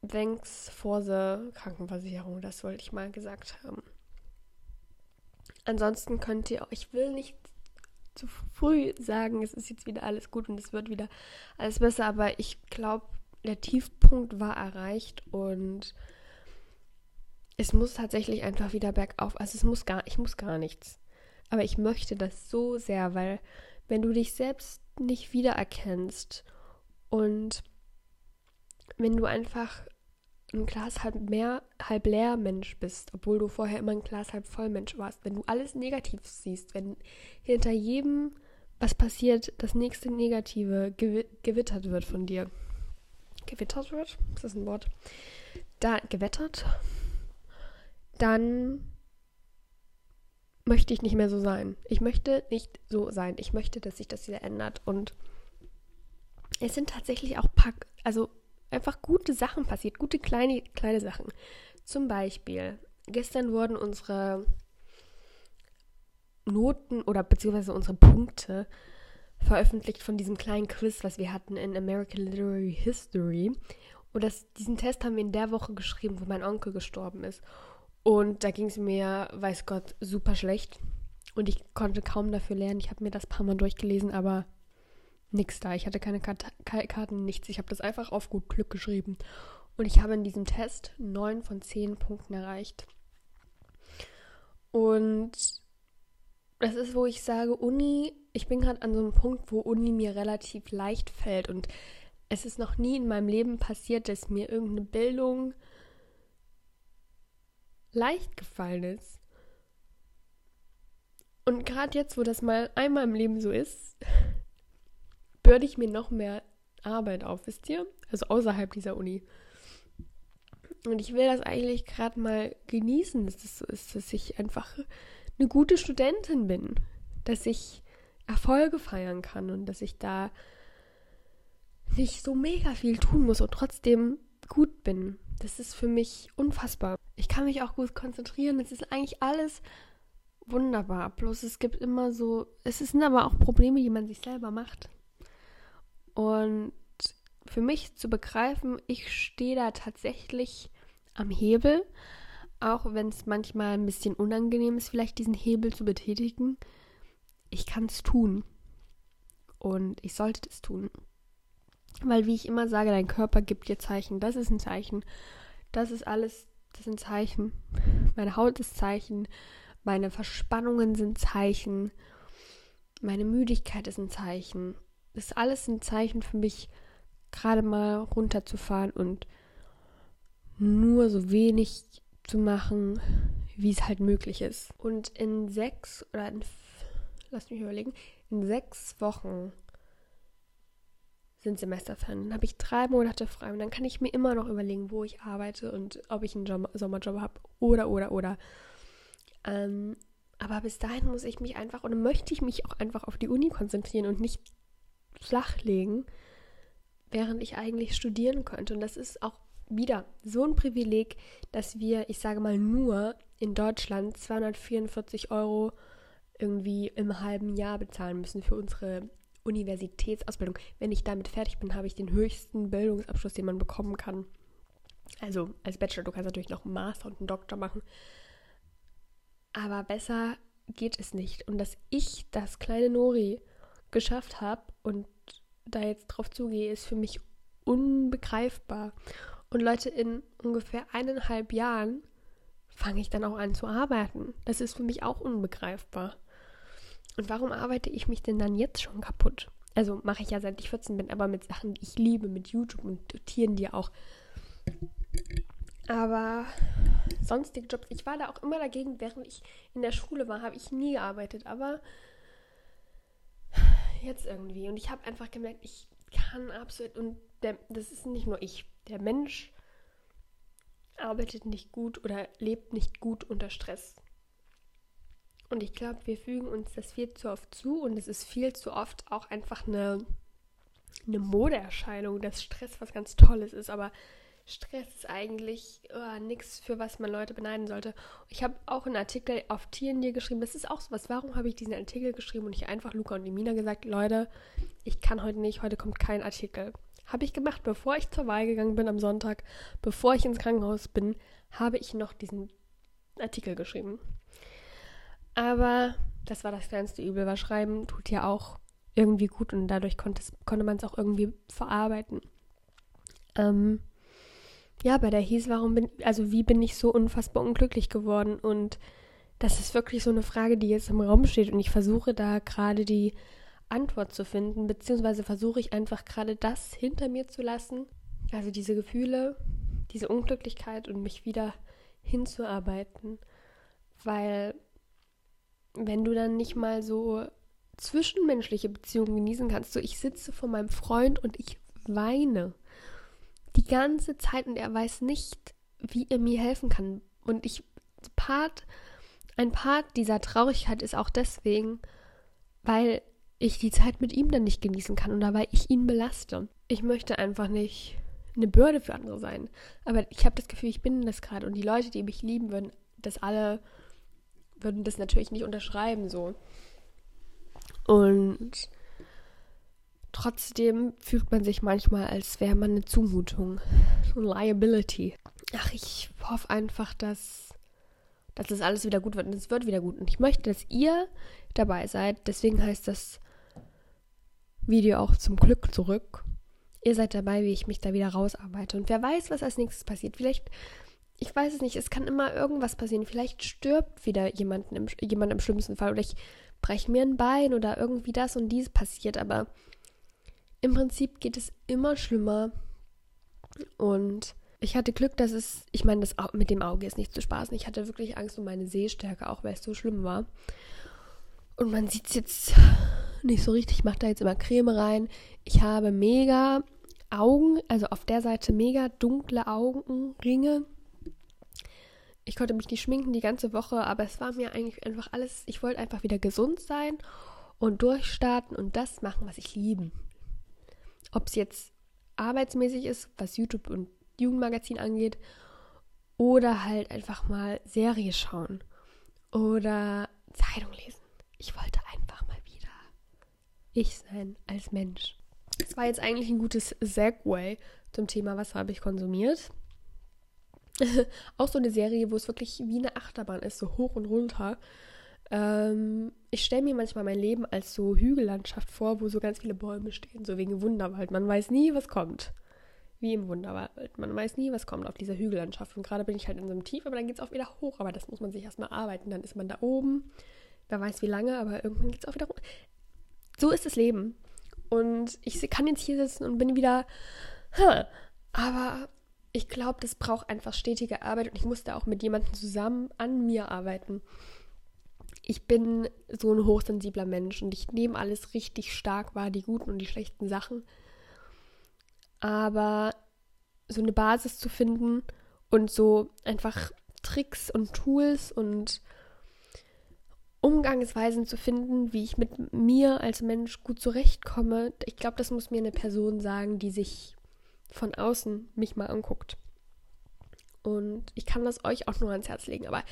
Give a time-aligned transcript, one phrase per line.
[0.07, 3.81] thanks for the Krankenversicherung, das wollte ich mal gesagt haben.
[5.63, 7.35] Ansonsten könnt ihr, ich will nicht
[8.13, 11.09] zu früh sagen, es ist jetzt wieder alles gut und es wird wieder
[11.57, 13.05] alles besser, aber ich glaube,
[13.43, 15.93] der Tiefpunkt war erreicht und
[17.57, 19.39] es muss tatsächlich einfach wieder bergauf.
[19.39, 20.99] Also es muss gar, ich muss gar nichts.
[21.49, 23.39] Aber ich möchte das so sehr, weil
[23.87, 26.43] wenn du dich selbst nicht wiedererkennst
[27.09, 27.63] und
[28.97, 29.83] wenn du einfach
[30.53, 34.47] ein Glas halb mehr, halb leer Mensch bist, obwohl du vorher immer ein Glas halb
[34.47, 36.95] voll Mensch warst, wenn du alles negativ siehst, wenn
[37.43, 38.35] hinter jedem,
[38.79, 42.49] was passiert, das nächste Negative gewittert wird von dir.
[43.45, 44.17] Gewittert wird?
[44.35, 44.87] Ist das ein Wort?
[45.79, 46.65] Da gewettert?
[48.17, 48.95] Dann
[50.65, 51.77] möchte ich nicht mehr so sein.
[51.85, 53.35] Ich möchte nicht so sein.
[53.37, 54.81] Ich möchte, dass sich das wieder ändert.
[54.85, 55.13] Und
[56.59, 58.29] es sind tatsächlich auch Pack, also
[58.71, 61.27] einfach gute Sachen passiert, gute kleine, kleine Sachen.
[61.83, 64.45] Zum Beispiel, gestern wurden unsere
[66.45, 68.67] Noten oder beziehungsweise unsere Punkte
[69.39, 73.51] veröffentlicht von diesem kleinen Quiz, was wir hatten in American Literary History.
[74.13, 77.41] Und das, diesen Test haben wir in der Woche geschrieben, wo mein Onkel gestorben ist.
[78.07, 80.79] Und da ging es mir, weiß Gott, super schlecht.
[81.33, 82.79] Und ich konnte kaum dafür lernen.
[82.79, 84.45] Ich habe mir das paar Mal durchgelesen, aber
[85.31, 85.73] nichts da.
[85.73, 87.49] Ich hatte keine Kart Karten, nichts.
[87.49, 89.17] Ich habe das einfach auf gut Glück geschrieben.
[89.75, 92.85] Und ich habe in diesem Test neun von zehn Punkten erreicht.
[94.69, 95.31] Und
[96.59, 99.91] das ist, wo ich sage, Uni, ich bin gerade an so einem Punkt, wo Uni
[99.91, 101.49] mir relativ leicht fällt.
[101.49, 101.69] Und
[102.29, 105.55] es ist noch nie in meinem Leben passiert, dass mir irgendeine Bildung
[107.95, 109.19] leicht gefallen ist.
[111.45, 113.97] Und gerade jetzt, wo das mal einmal im Leben so ist,
[115.43, 116.43] bürde ich mir noch mehr
[116.83, 117.85] Arbeit auf, wisst ihr?
[118.11, 119.23] Also außerhalb dieser Uni.
[120.85, 124.77] Und ich will das eigentlich gerade mal genießen, dass das so ist, dass ich einfach
[125.37, 126.75] eine gute Studentin bin,
[127.23, 127.83] dass ich
[128.27, 130.31] Erfolge feiern kann und dass ich da
[131.95, 135.17] nicht so mega viel tun muss und trotzdem gut bin.
[135.39, 136.97] Das ist für mich unfassbar.
[137.15, 138.59] Ich kann mich auch gut konzentrieren.
[138.59, 139.61] Es ist eigentlich alles
[140.45, 141.09] wunderbar.
[141.11, 144.89] Bloß es gibt immer so, es sind aber auch Probleme, die man sich selber macht.
[146.13, 146.73] Und
[147.45, 150.69] für mich zu begreifen, ich stehe da tatsächlich
[151.13, 151.85] am Hebel,
[152.59, 156.57] auch wenn es manchmal ein bisschen unangenehm ist, vielleicht diesen Hebel zu betätigen.
[157.49, 158.43] Ich kann es tun.
[159.59, 160.89] Und ich sollte es tun.
[162.03, 164.19] Weil, wie ich immer sage, dein Körper gibt dir Zeichen.
[164.19, 165.03] Das ist ein Zeichen.
[165.71, 167.53] Das ist alles, das sind Zeichen.
[168.15, 169.27] Meine Haut ist Zeichen.
[169.83, 171.91] Meine Verspannungen sind Zeichen.
[173.01, 174.75] Meine Müdigkeit ist ein Zeichen
[175.15, 176.69] ist alles ein Zeichen für mich,
[177.31, 179.27] gerade mal runterzufahren und
[180.57, 181.83] nur so wenig
[182.23, 182.99] zu machen,
[183.55, 184.69] wie es halt möglich ist.
[184.77, 186.41] Und in sechs oder in,
[187.31, 187.93] lass mich überlegen,
[188.29, 189.51] in sechs Wochen
[191.45, 192.25] sind Semesterferien.
[192.25, 195.05] Dann habe ich drei Monate frei und dann kann ich mir immer noch überlegen, wo
[195.05, 198.37] ich arbeite und ob ich einen Job, Sommerjob habe oder, oder, oder.
[199.45, 199.95] Ähm,
[200.39, 203.29] aber bis dahin muss ich mich einfach oder möchte ich mich auch einfach auf die
[203.29, 204.41] Uni konzentrieren und nicht
[205.21, 206.05] flachlegen,
[207.11, 208.73] während ich eigentlich studieren könnte.
[208.73, 211.15] Und das ist auch wieder so ein Privileg,
[211.51, 215.71] dass wir, ich sage mal, nur in Deutschland 244 Euro
[216.37, 219.09] irgendwie im halben Jahr bezahlen müssen für unsere
[219.45, 220.57] Universitätsausbildung.
[220.79, 224.25] Wenn ich damit fertig bin, habe ich den höchsten Bildungsabschluss, den man bekommen kann.
[225.21, 227.81] Also als Bachelor, du kannst natürlich noch einen Master und einen Doktor machen.
[229.53, 230.35] Aber besser
[230.67, 231.47] geht es nicht.
[231.47, 233.39] Und dass ich, das kleine Nori,
[233.91, 235.07] geschafft habe und
[235.65, 237.21] da jetzt drauf zugehe, ist für mich
[237.63, 238.93] unbegreifbar.
[239.49, 242.03] Und Leute, in ungefähr eineinhalb Jahren
[242.67, 244.33] fange ich dann auch an zu arbeiten.
[244.43, 246.17] Das ist für mich auch unbegreifbar.
[247.17, 249.49] Und warum arbeite ich mich denn dann jetzt schon kaputt?
[249.73, 252.49] Also mache ich ja seit ich 14 bin, aber mit Sachen, die ich liebe, mit
[252.49, 253.91] YouTube und Tieren, die auch.
[255.87, 256.45] Aber
[257.21, 259.43] sonstige Jobs, ich war da auch immer dagegen, während ich
[259.73, 261.81] in der Schule war, habe ich nie gearbeitet, aber
[264.01, 264.69] jetzt irgendwie.
[264.69, 268.65] Und ich habe einfach gemerkt, ich kann absolut, und der, das ist nicht nur ich,
[268.87, 269.51] der Mensch
[270.97, 273.95] arbeitet nicht gut oder lebt nicht gut unter Stress.
[275.49, 278.53] Und ich glaube, wir fügen uns das viel zu oft zu und es ist viel
[278.53, 279.99] zu oft auch einfach eine,
[281.07, 283.69] eine Modeerscheinung, dass Stress was ganz Tolles ist.
[283.69, 283.91] Aber
[284.47, 287.95] Stress ist eigentlich oh, nichts, für was man Leute beneiden sollte.
[288.29, 290.41] Ich habe auch einen Artikel auf Tieren geschrieben.
[290.41, 291.09] Das ist auch so was.
[291.09, 294.29] Warum habe ich diesen Artikel geschrieben und nicht einfach Luca und Emina gesagt, Leute,
[294.83, 296.73] ich kann heute nicht, heute kommt kein Artikel.
[297.07, 299.43] Habe ich gemacht, bevor ich zur Wahl gegangen bin am Sonntag,
[299.81, 301.15] bevor ich ins Krankenhaus bin,
[301.51, 302.51] habe ich noch diesen
[303.19, 303.99] Artikel geschrieben.
[305.35, 308.59] Aber das war das kleinste Übel, weil Schreiben tut ja auch
[308.95, 312.21] irgendwie gut und dadurch konnte, man es auch irgendwie verarbeiten.
[313.37, 313.81] Ähm,
[314.83, 318.39] ja, bei der hieß, warum bin, also wie bin ich so unfassbar unglücklich geworden?
[318.39, 318.79] Und
[319.39, 322.39] das ist wirklich so eine Frage, die jetzt im Raum steht und ich versuche da
[322.39, 323.13] gerade die
[323.67, 327.85] Antwort zu finden, beziehungsweise versuche ich einfach gerade das hinter mir zu lassen,
[328.31, 329.37] also diese Gefühle,
[329.91, 331.53] diese Unglücklichkeit und mich wieder
[332.01, 333.17] hinzuarbeiten,
[334.03, 334.53] weil
[335.75, 337.25] wenn du dann nicht mal so
[337.77, 342.53] zwischenmenschliche Beziehungen genießen kannst, so ich sitze vor meinem Freund und ich weine
[343.55, 347.01] die ganze Zeit und er weiß nicht, wie er mir helfen kann.
[347.25, 347.63] Und ich,
[348.15, 348.65] Part,
[349.37, 351.79] ein Part dieser Traurigkeit ist auch deswegen,
[352.63, 353.01] weil
[353.39, 356.47] ich die Zeit mit ihm dann nicht genießen kann und dabei ich ihn belaste.
[356.67, 357.97] Ich möchte einfach nicht
[358.35, 359.49] eine Bürde für andere sein.
[359.83, 362.51] Aber ich habe das Gefühl, ich bin das gerade und die Leute, die mich lieben
[362.51, 363.59] würden, das alle
[364.65, 366.35] würden das natürlich nicht unterschreiben so.
[367.87, 368.69] Und
[370.11, 373.61] trotzdem fühlt man sich manchmal, als wäre man eine Zumutung,
[374.13, 375.15] so Liability.
[375.55, 377.49] Ach, ich hoffe einfach, dass,
[378.33, 379.99] dass das alles wieder gut wird und es wird wieder gut.
[379.99, 381.07] Und ich möchte, dass ihr
[381.53, 382.27] dabei seid.
[382.27, 383.19] Deswegen heißt das
[384.61, 386.25] Video auch zum Glück zurück.
[386.83, 388.77] Ihr seid dabei, wie ich mich da wieder rausarbeite.
[388.77, 390.17] Und wer weiß, was als nächstes passiert.
[390.17, 390.49] Vielleicht
[391.17, 393.05] ich weiß es nicht, es kann immer irgendwas passieren.
[393.05, 396.15] Vielleicht stirbt wieder jemand im, jemand im schlimmsten Fall oder ich
[396.61, 399.17] breche mir ein Bein oder irgendwie das und dies passiert.
[399.17, 399.47] Aber
[400.61, 402.51] im Prinzip geht es immer schlimmer.
[403.77, 407.21] Und ich hatte Glück, dass es, ich meine, das mit dem Auge ist nicht zu
[407.21, 407.55] spaßen.
[407.55, 410.25] Ich hatte wirklich Angst um meine Sehstärke, auch weil es so schlimm war.
[411.55, 412.53] Und man sieht es jetzt
[413.23, 413.79] nicht so richtig.
[413.79, 415.09] Ich mache da jetzt immer Creme rein.
[415.45, 416.63] Ich habe mega
[417.09, 420.65] Augen, also auf der Seite mega dunkle Augenringe
[422.25, 425.43] ich konnte mich nicht schminken die ganze Woche, aber es war mir eigentlich einfach alles,
[425.45, 426.97] ich wollte einfach wieder gesund sein
[427.59, 429.91] und durchstarten und das machen, was ich liebe.
[431.11, 431.71] Ob es jetzt
[432.15, 433.87] arbeitsmäßig ist, was YouTube und
[434.19, 435.17] Jugendmagazin angeht,
[436.17, 438.63] oder halt einfach mal Serie schauen
[439.31, 441.01] oder Zeitung lesen.
[441.37, 442.69] Ich wollte einfach mal wieder
[443.73, 445.17] ich sein als Mensch.
[445.61, 447.57] Es war jetzt eigentlich ein gutes Segway
[447.91, 449.51] zum Thema, was habe ich konsumiert.
[451.37, 454.57] auch so eine Serie, wo es wirklich wie eine Achterbahn ist, so hoch und runter.
[455.31, 459.53] Ähm, ich stelle mir manchmal mein Leben als so Hügellandschaft vor, wo so ganz viele
[459.53, 461.11] Bäume stehen, so wegen Wunderwald.
[461.11, 462.33] Man weiß nie, was kommt.
[462.99, 463.97] Wie im Wunderwald.
[463.97, 465.75] Man weiß nie, was kommt auf dieser Hügellandschaft.
[465.75, 467.49] Und gerade bin ich halt in so einem Tief, aber dann geht es auch wieder
[467.59, 467.79] hoch.
[467.79, 469.09] Aber das muss man sich erstmal arbeiten.
[469.09, 470.11] Dann ist man da oben.
[470.69, 472.37] Wer weiß wie lange, aber irgendwann geht es auch wieder hoch.
[473.37, 474.15] So ist das Leben.
[474.69, 476.85] Und ich kann jetzt hier sitzen und bin wieder.
[478.31, 478.89] Aber
[479.35, 483.25] ich glaube, das braucht einfach stetige Arbeit und ich musste auch mit jemandem zusammen an
[483.25, 484.01] mir arbeiten.
[485.23, 489.69] Ich bin so ein hochsensibler Mensch und ich nehme alles richtig stark wahr, die guten
[489.69, 490.63] und die schlechten Sachen.
[492.21, 492.91] Aber
[493.67, 495.03] so eine Basis zu finden
[495.51, 496.71] und so einfach
[497.03, 498.81] Tricks und Tools und
[500.39, 505.51] Umgangsweisen zu finden, wie ich mit mir als Mensch gut zurechtkomme, ich glaube, das muss
[505.51, 507.15] mir eine Person sagen, die sich
[507.75, 509.37] von außen mich mal anguckt.
[510.63, 512.83] Und ich kann das euch auch nur ans Herz legen, aber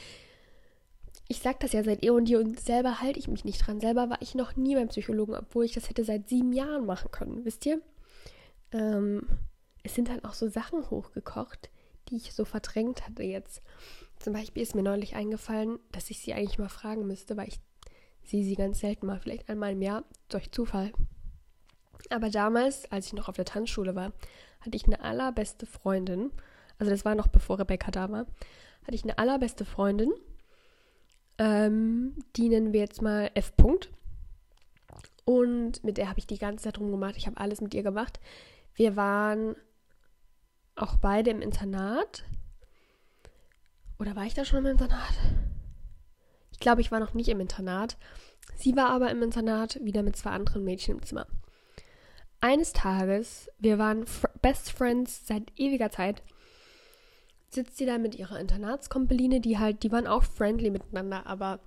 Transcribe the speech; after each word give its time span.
ich 1.27 1.39
sage 1.39 1.57
das 1.61 1.71
ja 1.71 1.83
seit 1.83 2.03
eh 2.03 2.09
und 2.11 2.27
je 2.27 2.35
und 2.35 2.59
selber 2.59 3.01
halte 3.01 3.17
ich 3.17 3.27
mich 3.27 3.45
nicht 3.45 3.65
dran. 3.65 3.79
Selber 3.79 4.09
war 4.09 4.21
ich 4.21 4.35
noch 4.35 4.55
nie 4.55 4.75
beim 4.75 4.89
Psychologen, 4.89 5.35
obwohl 5.35 5.65
ich 5.65 5.73
das 5.73 5.89
hätte 5.89 6.03
seit 6.03 6.29
sieben 6.29 6.53
Jahren 6.53 6.85
machen 6.85 7.09
können, 7.11 7.45
wisst 7.45 7.65
ihr? 7.65 7.81
Ähm, 8.71 9.27
es 9.83 9.95
sind 9.95 10.09
dann 10.09 10.23
auch 10.25 10.33
so 10.33 10.47
Sachen 10.47 10.89
hochgekocht, 10.89 11.69
die 12.09 12.17
ich 12.17 12.33
so 12.33 12.45
verdrängt 12.45 13.07
hatte 13.07 13.23
jetzt. 13.23 13.61
Zum 14.19 14.33
Beispiel 14.33 14.61
ist 14.61 14.75
mir 14.75 14.83
neulich 14.83 15.15
eingefallen, 15.15 15.79
dass 15.91 16.09
ich 16.09 16.19
sie 16.19 16.33
eigentlich 16.33 16.59
mal 16.59 16.69
fragen 16.69 17.07
müsste, 17.07 17.37
weil 17.37 17.47
ich 17.47 17.59
sehe 18.23 18.43
sie 18.43 18.55
ganz 18.55 18.79
selten 18.79 19.07
mal, 19.07 19.19
vielleicht 19.19 19.49
einmal 19.49 19.71
im 19.71 19.81
Jahr, 19.81 20.03
durch 20.29 20.51
Zufall. 20.51 20.91
Aber 22.09 22.29
damals, 22.29 22.91
als 22.91 23.07
ich 23.07 23.13
noch 23.13 23.29
auf 23.29 23.35
der 23.35 23.45
Tanzschule 23.45 23.95
war, 23.95 24.13
hatte 24.65 24.75
ich 24.75 24.85
eine 24.85 25.01
allerbeste 25.01 25.65
Freundin, 25.65 26.31
also 26.79 26.91
das 26.91 27.05
war 27.05 27.15
noch 27.15 27.27
bevor 27.27 27.59
Rebecca 27.59 27.91
da 27.91 28.09
war, 28.09 28.25
hatte 28.83 28.95
ich 28.95 29.03
eine 29.03 29.17
allerbeste 29.17 29.65
Freundin, 29.65 30.11
ähm, 31.37 32.15
die 32.35 32.49
nennen 32.49 32.73
wir 32.73 32.81
jetzt 32.81 33.01
mal 33.01 33.31
F. 33.33 33.53
-Punkt. 33.57 33.89
Und 35.25 35.83
mit 35.83 35.97
der 35.97 36.09
habe 36.09 36.19
ich 36.19 36.27
die 36.27 36.37
ganze 36.37 36.65
Zeit 36.65 36.79
rumgemacht. 36.79 37.15
Ich 37.15 37.27
habe 37.27 37.37
alles 37.37 37.61
mit 37.61 37.73
ihr 37.73 37.83
gemacht. 37.83 38.19
Wir 38.75 38.95
waren 38.95 39.55
auch 40.75 40.97
beide 40.97 41.31
im 41.31 41.41
Internat. 41.41 42.23
Oder 43.99 44.15
war 44.15 44.25
ich 44.25 44.33
da 44.33 44.43
schon 44.43 44.59
im 44.59 44.71
Internat? 44.71 45.13
Ich 46.51 46.59
glaube, 46.59 46.81
ich 46.81 46.91
war 46.91 46.99
noch 46.99 47.13
nicht 47.13 47.29
im 47.29 47.39
Internat. 47.39 47.97
Sie 48.55 48.75
war 48.75 48.89
aber 48.89 49.09
im 49.11 49.21
Internat 49.23 49.79
wieder 49.83 50.03
mit 50.03 50.15
zwei 50.15 50.31
anderen 50.31 50.63
Mädchen 50.63 50.95
im 50.95 51.03
Zimmer. 51.03 51.27
Eines 52.43 52.73
Tages, 52.73 53.49
wir 53.57 53.77
waren 53.77 54.03
Best 54.41 54.73
Friends 54.73 55.25
seit 55.25 55.57
ewiger 55.57 55.91
Zeit, 55.91 56.23
sitzt 57.49 57.77
sie 57.77 57.85
da 57.85 57.97
mit 57.97 58.15
ihrer 58.15 58.37
Internatskompeline, 58.37 59.39
die 59.39 59.59
halt, 59.59 59.81
die 59.81 59.93
waren 59.93 60.07
auch 60.07 60.23
friendly 60.23 60.69
miteinander, 60.69 61.25
aber 61.25 61.61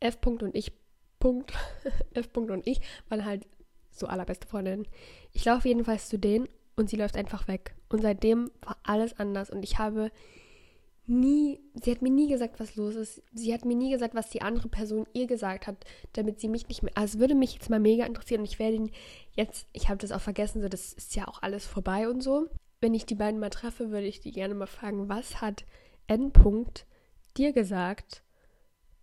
F. 0.00 0.16
und 0.24 0.54
ich, 0.54 0.72
Punkt, 1.20 1.52
F. 2.14 2.30
und 2.34 2.66
ich 2.66 2.80
waren 3.10 3.26
halt 3.26 3.46
so 3.90 4.06
allerbeste 4.06 4.48
Freundinnen. 4.48 4.88
Ich 5.32 5.44
laufe 5.44 5.68
jedenfalls 5.68 6.08
zu 6.08 6.18
denen 6.18 6.48
und 6.76 6.88
sie 6.88 6.96
läuft 6.96 7.18
einfach 7.18 7.46
weg. 7.46 7.74
Und 7.90 8.00
seitdem 8.00 8.50
war 8.62 8.78
alles 8.82 9.18
anders 9.18 9.50
und 9.50 9.62
ich 9.62 9.76
habe 9.78 10.10
nie, 11.06 11.60
sie 11.74 11.90
hat 11.90 12.02
mir 12.02 12.10
nie 12.10 12.28
gesagt, 12.28 12.60
was 12.60 12.76
los 12.76 12.94
ist. 12.94 13.22
Sie 13.32 13.52
hat 13.52 13.64
mir 13.64 13.76
nie 13.76 13.90
gesagt, 13.90 14.14
was 14.14 14.30
die 14.30 14.42
andere 14.42 14.68
Person 14.68 15.06
ihr 15.12 15.26
gesagt 15.26 15.66
hat, 15.66 15.84
damit 16.14 16.40
sie 16.40 16.48
mich 16.48 16.68
nicht 16.68 16.82
mehr. 16.82 16.92
Also 16.94 17.16
es 17.16 17.20
würde 17.20 17.34
mich 17.34 17.54
jetzt 17.54 17.70
mal 17.70 17.80
mega 17.80 18.06
interessieren 18.06 18.40
und 18.40 18.46
ich 18.46 18.58
werde 18.58 18.76
ihn 18.76 18.90
jetzt, 19.32 19.68
ich 19.72 19.88
habe 19.88 19.98
das 19.98 20.12
auch 20.12 20.20
vergessen, 20.20 20.62
so 20.62 20.68
das 20.68 20.92
ist 20.92 21.14
ja 21.14 21.28
auch 21.28 21.42
alles 21.42 21.66
vorbei 21.66 22.08
und 22.08 22.22
so. 22.22 22.48
Wenn 22.80 22.94
ich 22.94 23.06
die 23.06 23.14
beiden 23.14 23.40
mal 23.40 23.50
treffe, 23.50 23.90
würde 23.90 24.06
ich 24.06 24.20
die 24.20 24.32
gerne 24.32 24.54
mal 24.54 24.66
fragen, 24.66 25.08
was 25.08 25.40
hat 25.40 25.64
N. 26.06 26.32
dir 27.36 27.52
gesagt, 27.52 28.22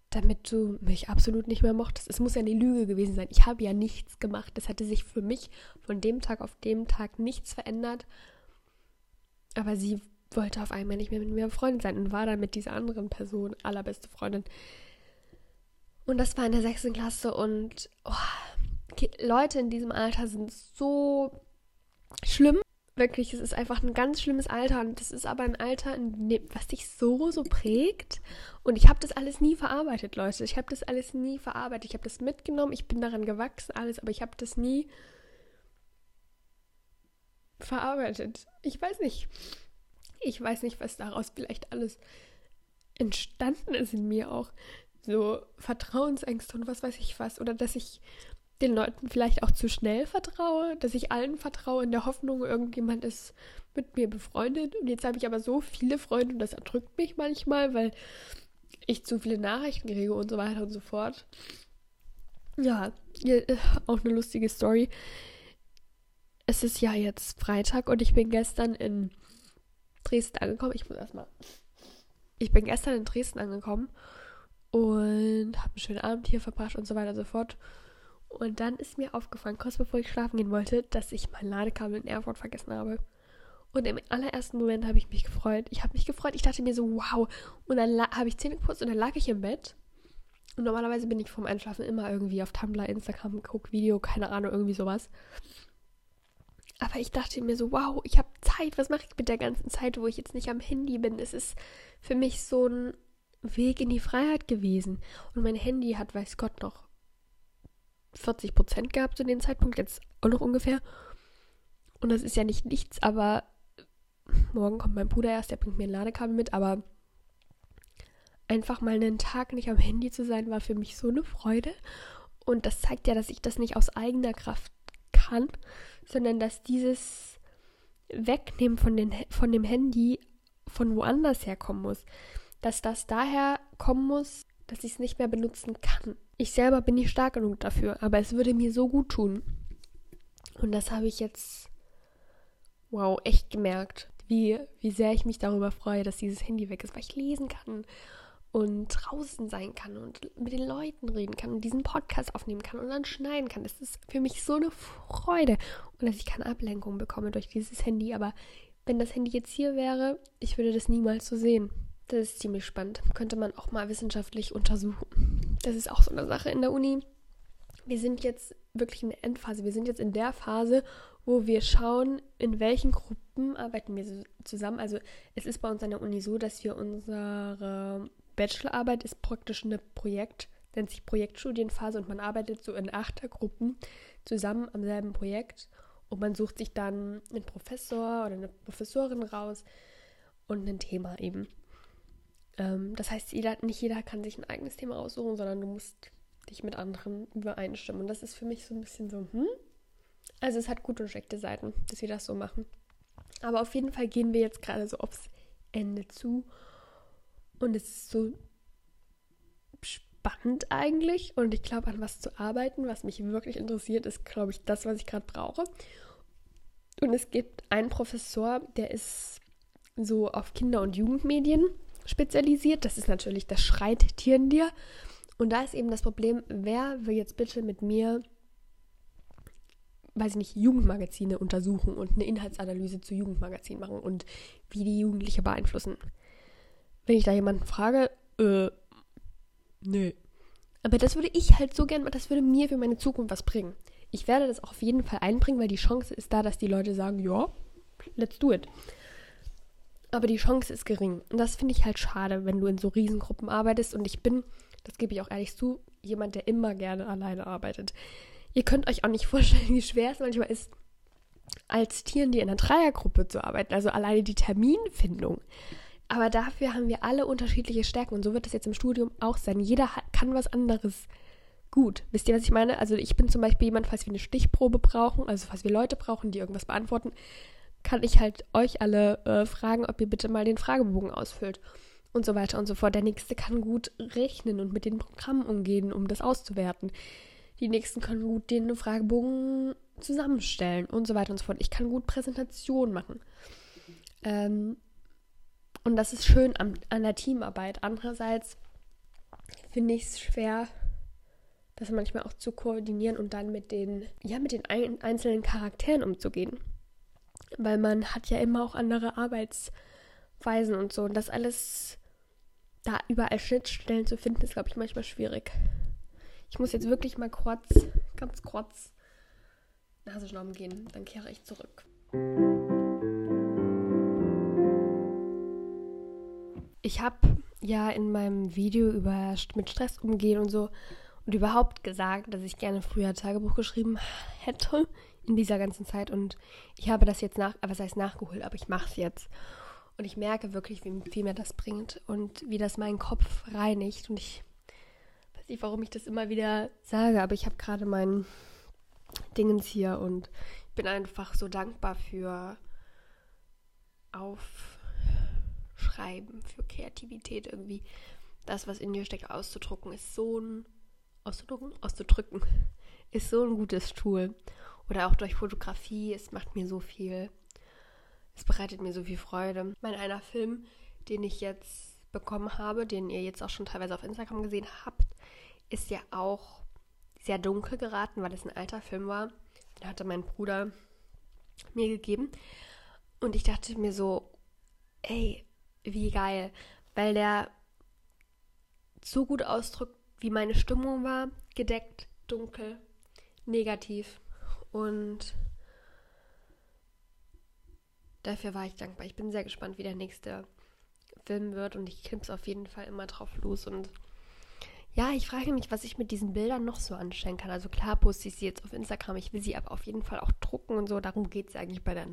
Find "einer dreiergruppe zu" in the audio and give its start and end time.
262.50-263.44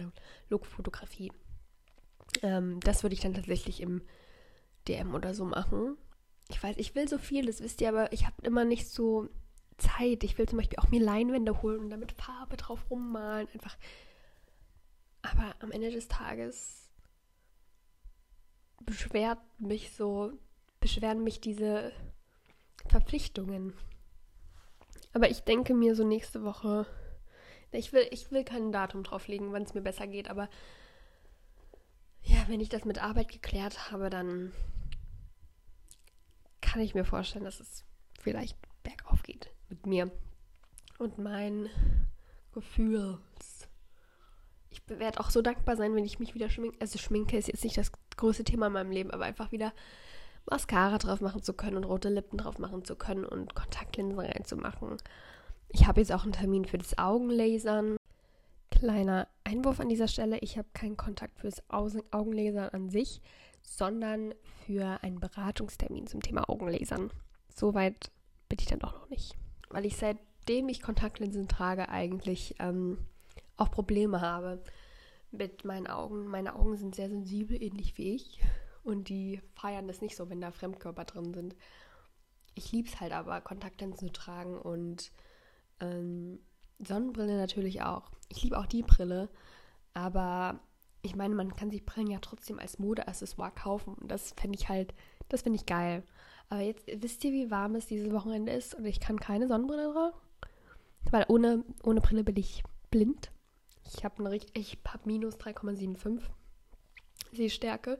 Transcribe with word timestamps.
Look-Fotografie. 0.48 1.32
Ähm, 2.42 2.80
das 2.80 3.02
würde 3.02 3.14
ich 3.14 3.20
dann 3.20 3.34
tatsächlich 3.34 3.80
im 3.80 4.02
DM 4.86 5.14
oder 5.14 5.34
so 5.34 5.44
machen. 5.44 5.96
Ich 6.48 6.62
weiß, 6.62 6.76
ich 6.78 6.94
will 6.94 7.08
so 7.08 7.18
viel, 7.18 7.46
das 7.46 7.60
wisst 7.60 7.80
ihr, 7.80 7.88
aber 7.88 8.12
ich 8.12 8.26
habe 8.26 8.36
immer 8.42 8.64
nicht 8.64 8.88
so 8.88 9.28
Zeit. 9.76 10.24
Ich 10.24 10.38
will 10.38 10.48
zum 10.48 10.58
Beispiel 10.58 10.78
auch 10.78 10.88
mir 10.90 11.00
Leinwände 11.00 11.62
holen 11.62 11.80
und 11.80 11.90
damit 11.90 12.12
Farbe 12.12 12.56
drauf 12.56 12.90
rummalen. 12.90 13.48
Einfach. 13.52 13.76
Aber 15.22 15.54
am 15.60 15.70
Ende 15.70 15.90
des 15.90 16.08
Tages 16.08 16.90
beschwert 18.80 19.40
mich 19.58 19.92
so, 19.92 20.32
beschweren 20.80 21.22
mich 21.22 21.40
diese 21.40 21.92
Verpflichtungen. 22.86 23.74
Aber 25.12 25.30
ich 25.30 25.40
denke 25.40 25.74
mir 25.74 25.94
so 25.94 26.04
nächste 26.04 26.44
Woche, 26.44 26.86
ich 27.72 27.92
will, 27.92 28.06
ich 28.10 28.30
will 28.30 28.44
kein 28.44 28.72
Datum 28.72 29.02
drauflegen, 29.02 29.52
wann 29.52 29.62
es 29.62 29.74
mir 29.74 29.82
besser 29.82 30.06
geht, 30.06 30.30
aber 30.30 30.48
ja, 32.28 32.44
wenn 32.48 32.60
ich 32.60 32.68
das 32.68 32.84
mit 32.84 33.02
Arbeit 33.02 33.28
geklärt 33.28 33.90
habe, 33.90 34.10
dann 34.10 34.52
kann 36.60 36.82
ich 36.82 36.94
mir 36.94 37.04
vorstellen, 37.04 37.44
dass 37.44 37.60
es 37.60 37.84
vielleicht 38.20 38.56
bergauf 38.82 39.22
geht 39.22 39.50
mit 39.70 39.86
mir 39.86 40.10
und 40.98 41.18
meinen 41.18 41.70
Gefühls. 42.52 43.68
Ich 44.68 44.82
werde 44.88 45.20
auch 45.20 45.30
so 45.30 45.40
dankbar 45.40 45.76
sein, 45.76 45.94
wenn 45.94 46.04
ich 46.04 46.18
mich 46.18 46.34
wieder 46.34 46.50
schminke. 46.50 46.78
Also 46.80 46.98
Schminke 46.98 47.38
ist 47.38 47.48
jetzt 47.48 47.64
nicht 47.64 47.78
das 47.78 47.92
größte 48.16 48.44
Thema 48.44 48.66
in 48.66 48.74
meinem 48.74 48.90
Leben, 48.90 49.10
aber 49.10 49.24
einfach 49.24 49.50
wieder 49.50 49.72
Mascara 50.50 50.98
drauf 50.98 51.20
machen 51.20 51.42
zu 51.42 51.54
können 51.54 51.76
und 51.76 51.84
rote 51.84 52.10
Lippen 52.10 52.38
drauf 52.38 52.58
machen 52.58 52.84
zu 52.84 52.96
können 52.96 53.24
und 53.24 53.54
Kontaktlinsen 53.54 54.18
reinzumachen. 54.18 54.96
Ich 55.70 55.86
habe 55.86 56.00
jetzt 56.00 56.12
auch 56.12 56.24
einen 56.24 56.32
Termin 56.32 56.64
für 56.66 56.78
das 56.78 56.98
Augenlasern. 56.98 57.96
Kleiner 58.78 59.26
Einwurf 59.42 59.80
an 59.80 59.88
dieser 59.88 60.06
Stelle, 60.06 60.38
ich 60.38 60.56
habe 60.56 60.68
keinen 60.72 60.96
Kontakt 60.96 61.40
fürs 61.40 61.68
Augenlasern 61.68 62.68
an 62.68 62.90
sich, 62.90 63.20
sondern 63.60 64.32
für 64.64 65.02
einen 65.02 65.18
Beratungstermin 65.18 66.06
zum 66.06 66.22
Thema 66.22 66.48
Augenlasern. 66.48 67.10
Soweit 67.52 68.12
bin 68.48 68.58
ich 68.60 68.66
dann 68.66 68.78
doch 68.78 68.92
noch 68.92 69.10
nicht. 69.10 69.36
Weil 69.70 69.84
ich 69.84 69.96
seitdem 69.96 70.68
ich 70.68 70.80
Kontaktlinsen 70.80 71.48
trage, 71.48 71.88
eigentlich 71.88 72.54
ähm, 72.60 72.98
auch 73.56 73.72
Probleme 73.72 74.20
habe 74.20 74.62
mit 75.32 75.64
meinen 75.64 75.88
Augen. 75.88 76.28
Meine 76.28 76.54
Augen 76.54 76.76
sind 76.76 76.94
sehr 76.94 77.08
sensibel, 77.08 77.60
ähnlich 77.60 77.98
wie 77.98 78.14
ich. 78.14 78.40
Und 78.84 79.08
die 79.08 79.42
feiern 79.56 79.88
das 79.88 80.02
nicht 80.02 80.14
so, 80.14 80.30
wenn 80.30 80.40
da 80.40 80.52
Fremdkörper 80.52 81.04
drin 81.04 81.34
sind. 81.34 81.56
Ich 82.54 82.70
liebe 82.70 82.88
es 82.88 83.00
halt 83.00 83.10
aber, 83.10 83.40
Kontaktlinsen 83.40 84.06
zu 84.06 84.12
tragen 84.12 84.56
und 84.56 85.10
ähm, 85.80 86.38
Sonnenbrille 86.78 87.36
natürlich 87.36 87.82
auch. 87.82 88.10
Ich 88.28 88.42
liebe 88.42 88.58
auch 88.58 88.66
die 88.66 88.82
Brille, 88.82 89.28
aber 89.94 90.60
ich 91.02 91.16
meine, 91.16 91.34
man 91.34 91.54
kann 91.54 91.70
sich 91.70 91.84
Brillen 91.84 92.10
ja 92.10 92.18
trotzdem 92.20 92.58
als 92.58 92.78
Modeaccessoire 92.78 93.52
kaufen. 93.52 93.94
Und 93.94 94.10
das 94.10 94.34
fände 94.36 94.58
ich 94.58 94.68
halt, 94.68 94.94
das 95.28 95.42
finde 95.42 95.58
ich 95.58 95.66
geil. 95.66 96.02
Aber 96.48 96.60
jetzt 96.60 96.86
wisst 96.86 97.24
ihr, 97.24 97.32
wie 97.32 97.50
warm 97.50 97.74
es 97.74 97.86
dieses 97.86 98.12
Wochenende 98.12 98.52
ist 98.52 98.74
und 98.74 98.84
ich 98.84 99.00
kann 99.00 99.20
keine 99.20 99.48
Sonnenbrille 99.48 99.92
tragen? 99.92 100.16
Weil 101.10 101.26
ohne, 101.28 101.64
ohne 101.84 102.00
Brille 102.00 102.24
bin 102.24 102.36
ich 102.36 102.62
blind. 102.90 103.30
Ich 103.84 104.04
habe 104.04 104.24
eine 104.24 104.36
ich 104.54 104.78
habe 104.86 105.02
minus 105.04 105.36
3,75 105.36 106.22
Sehstärke. 107.32 107.98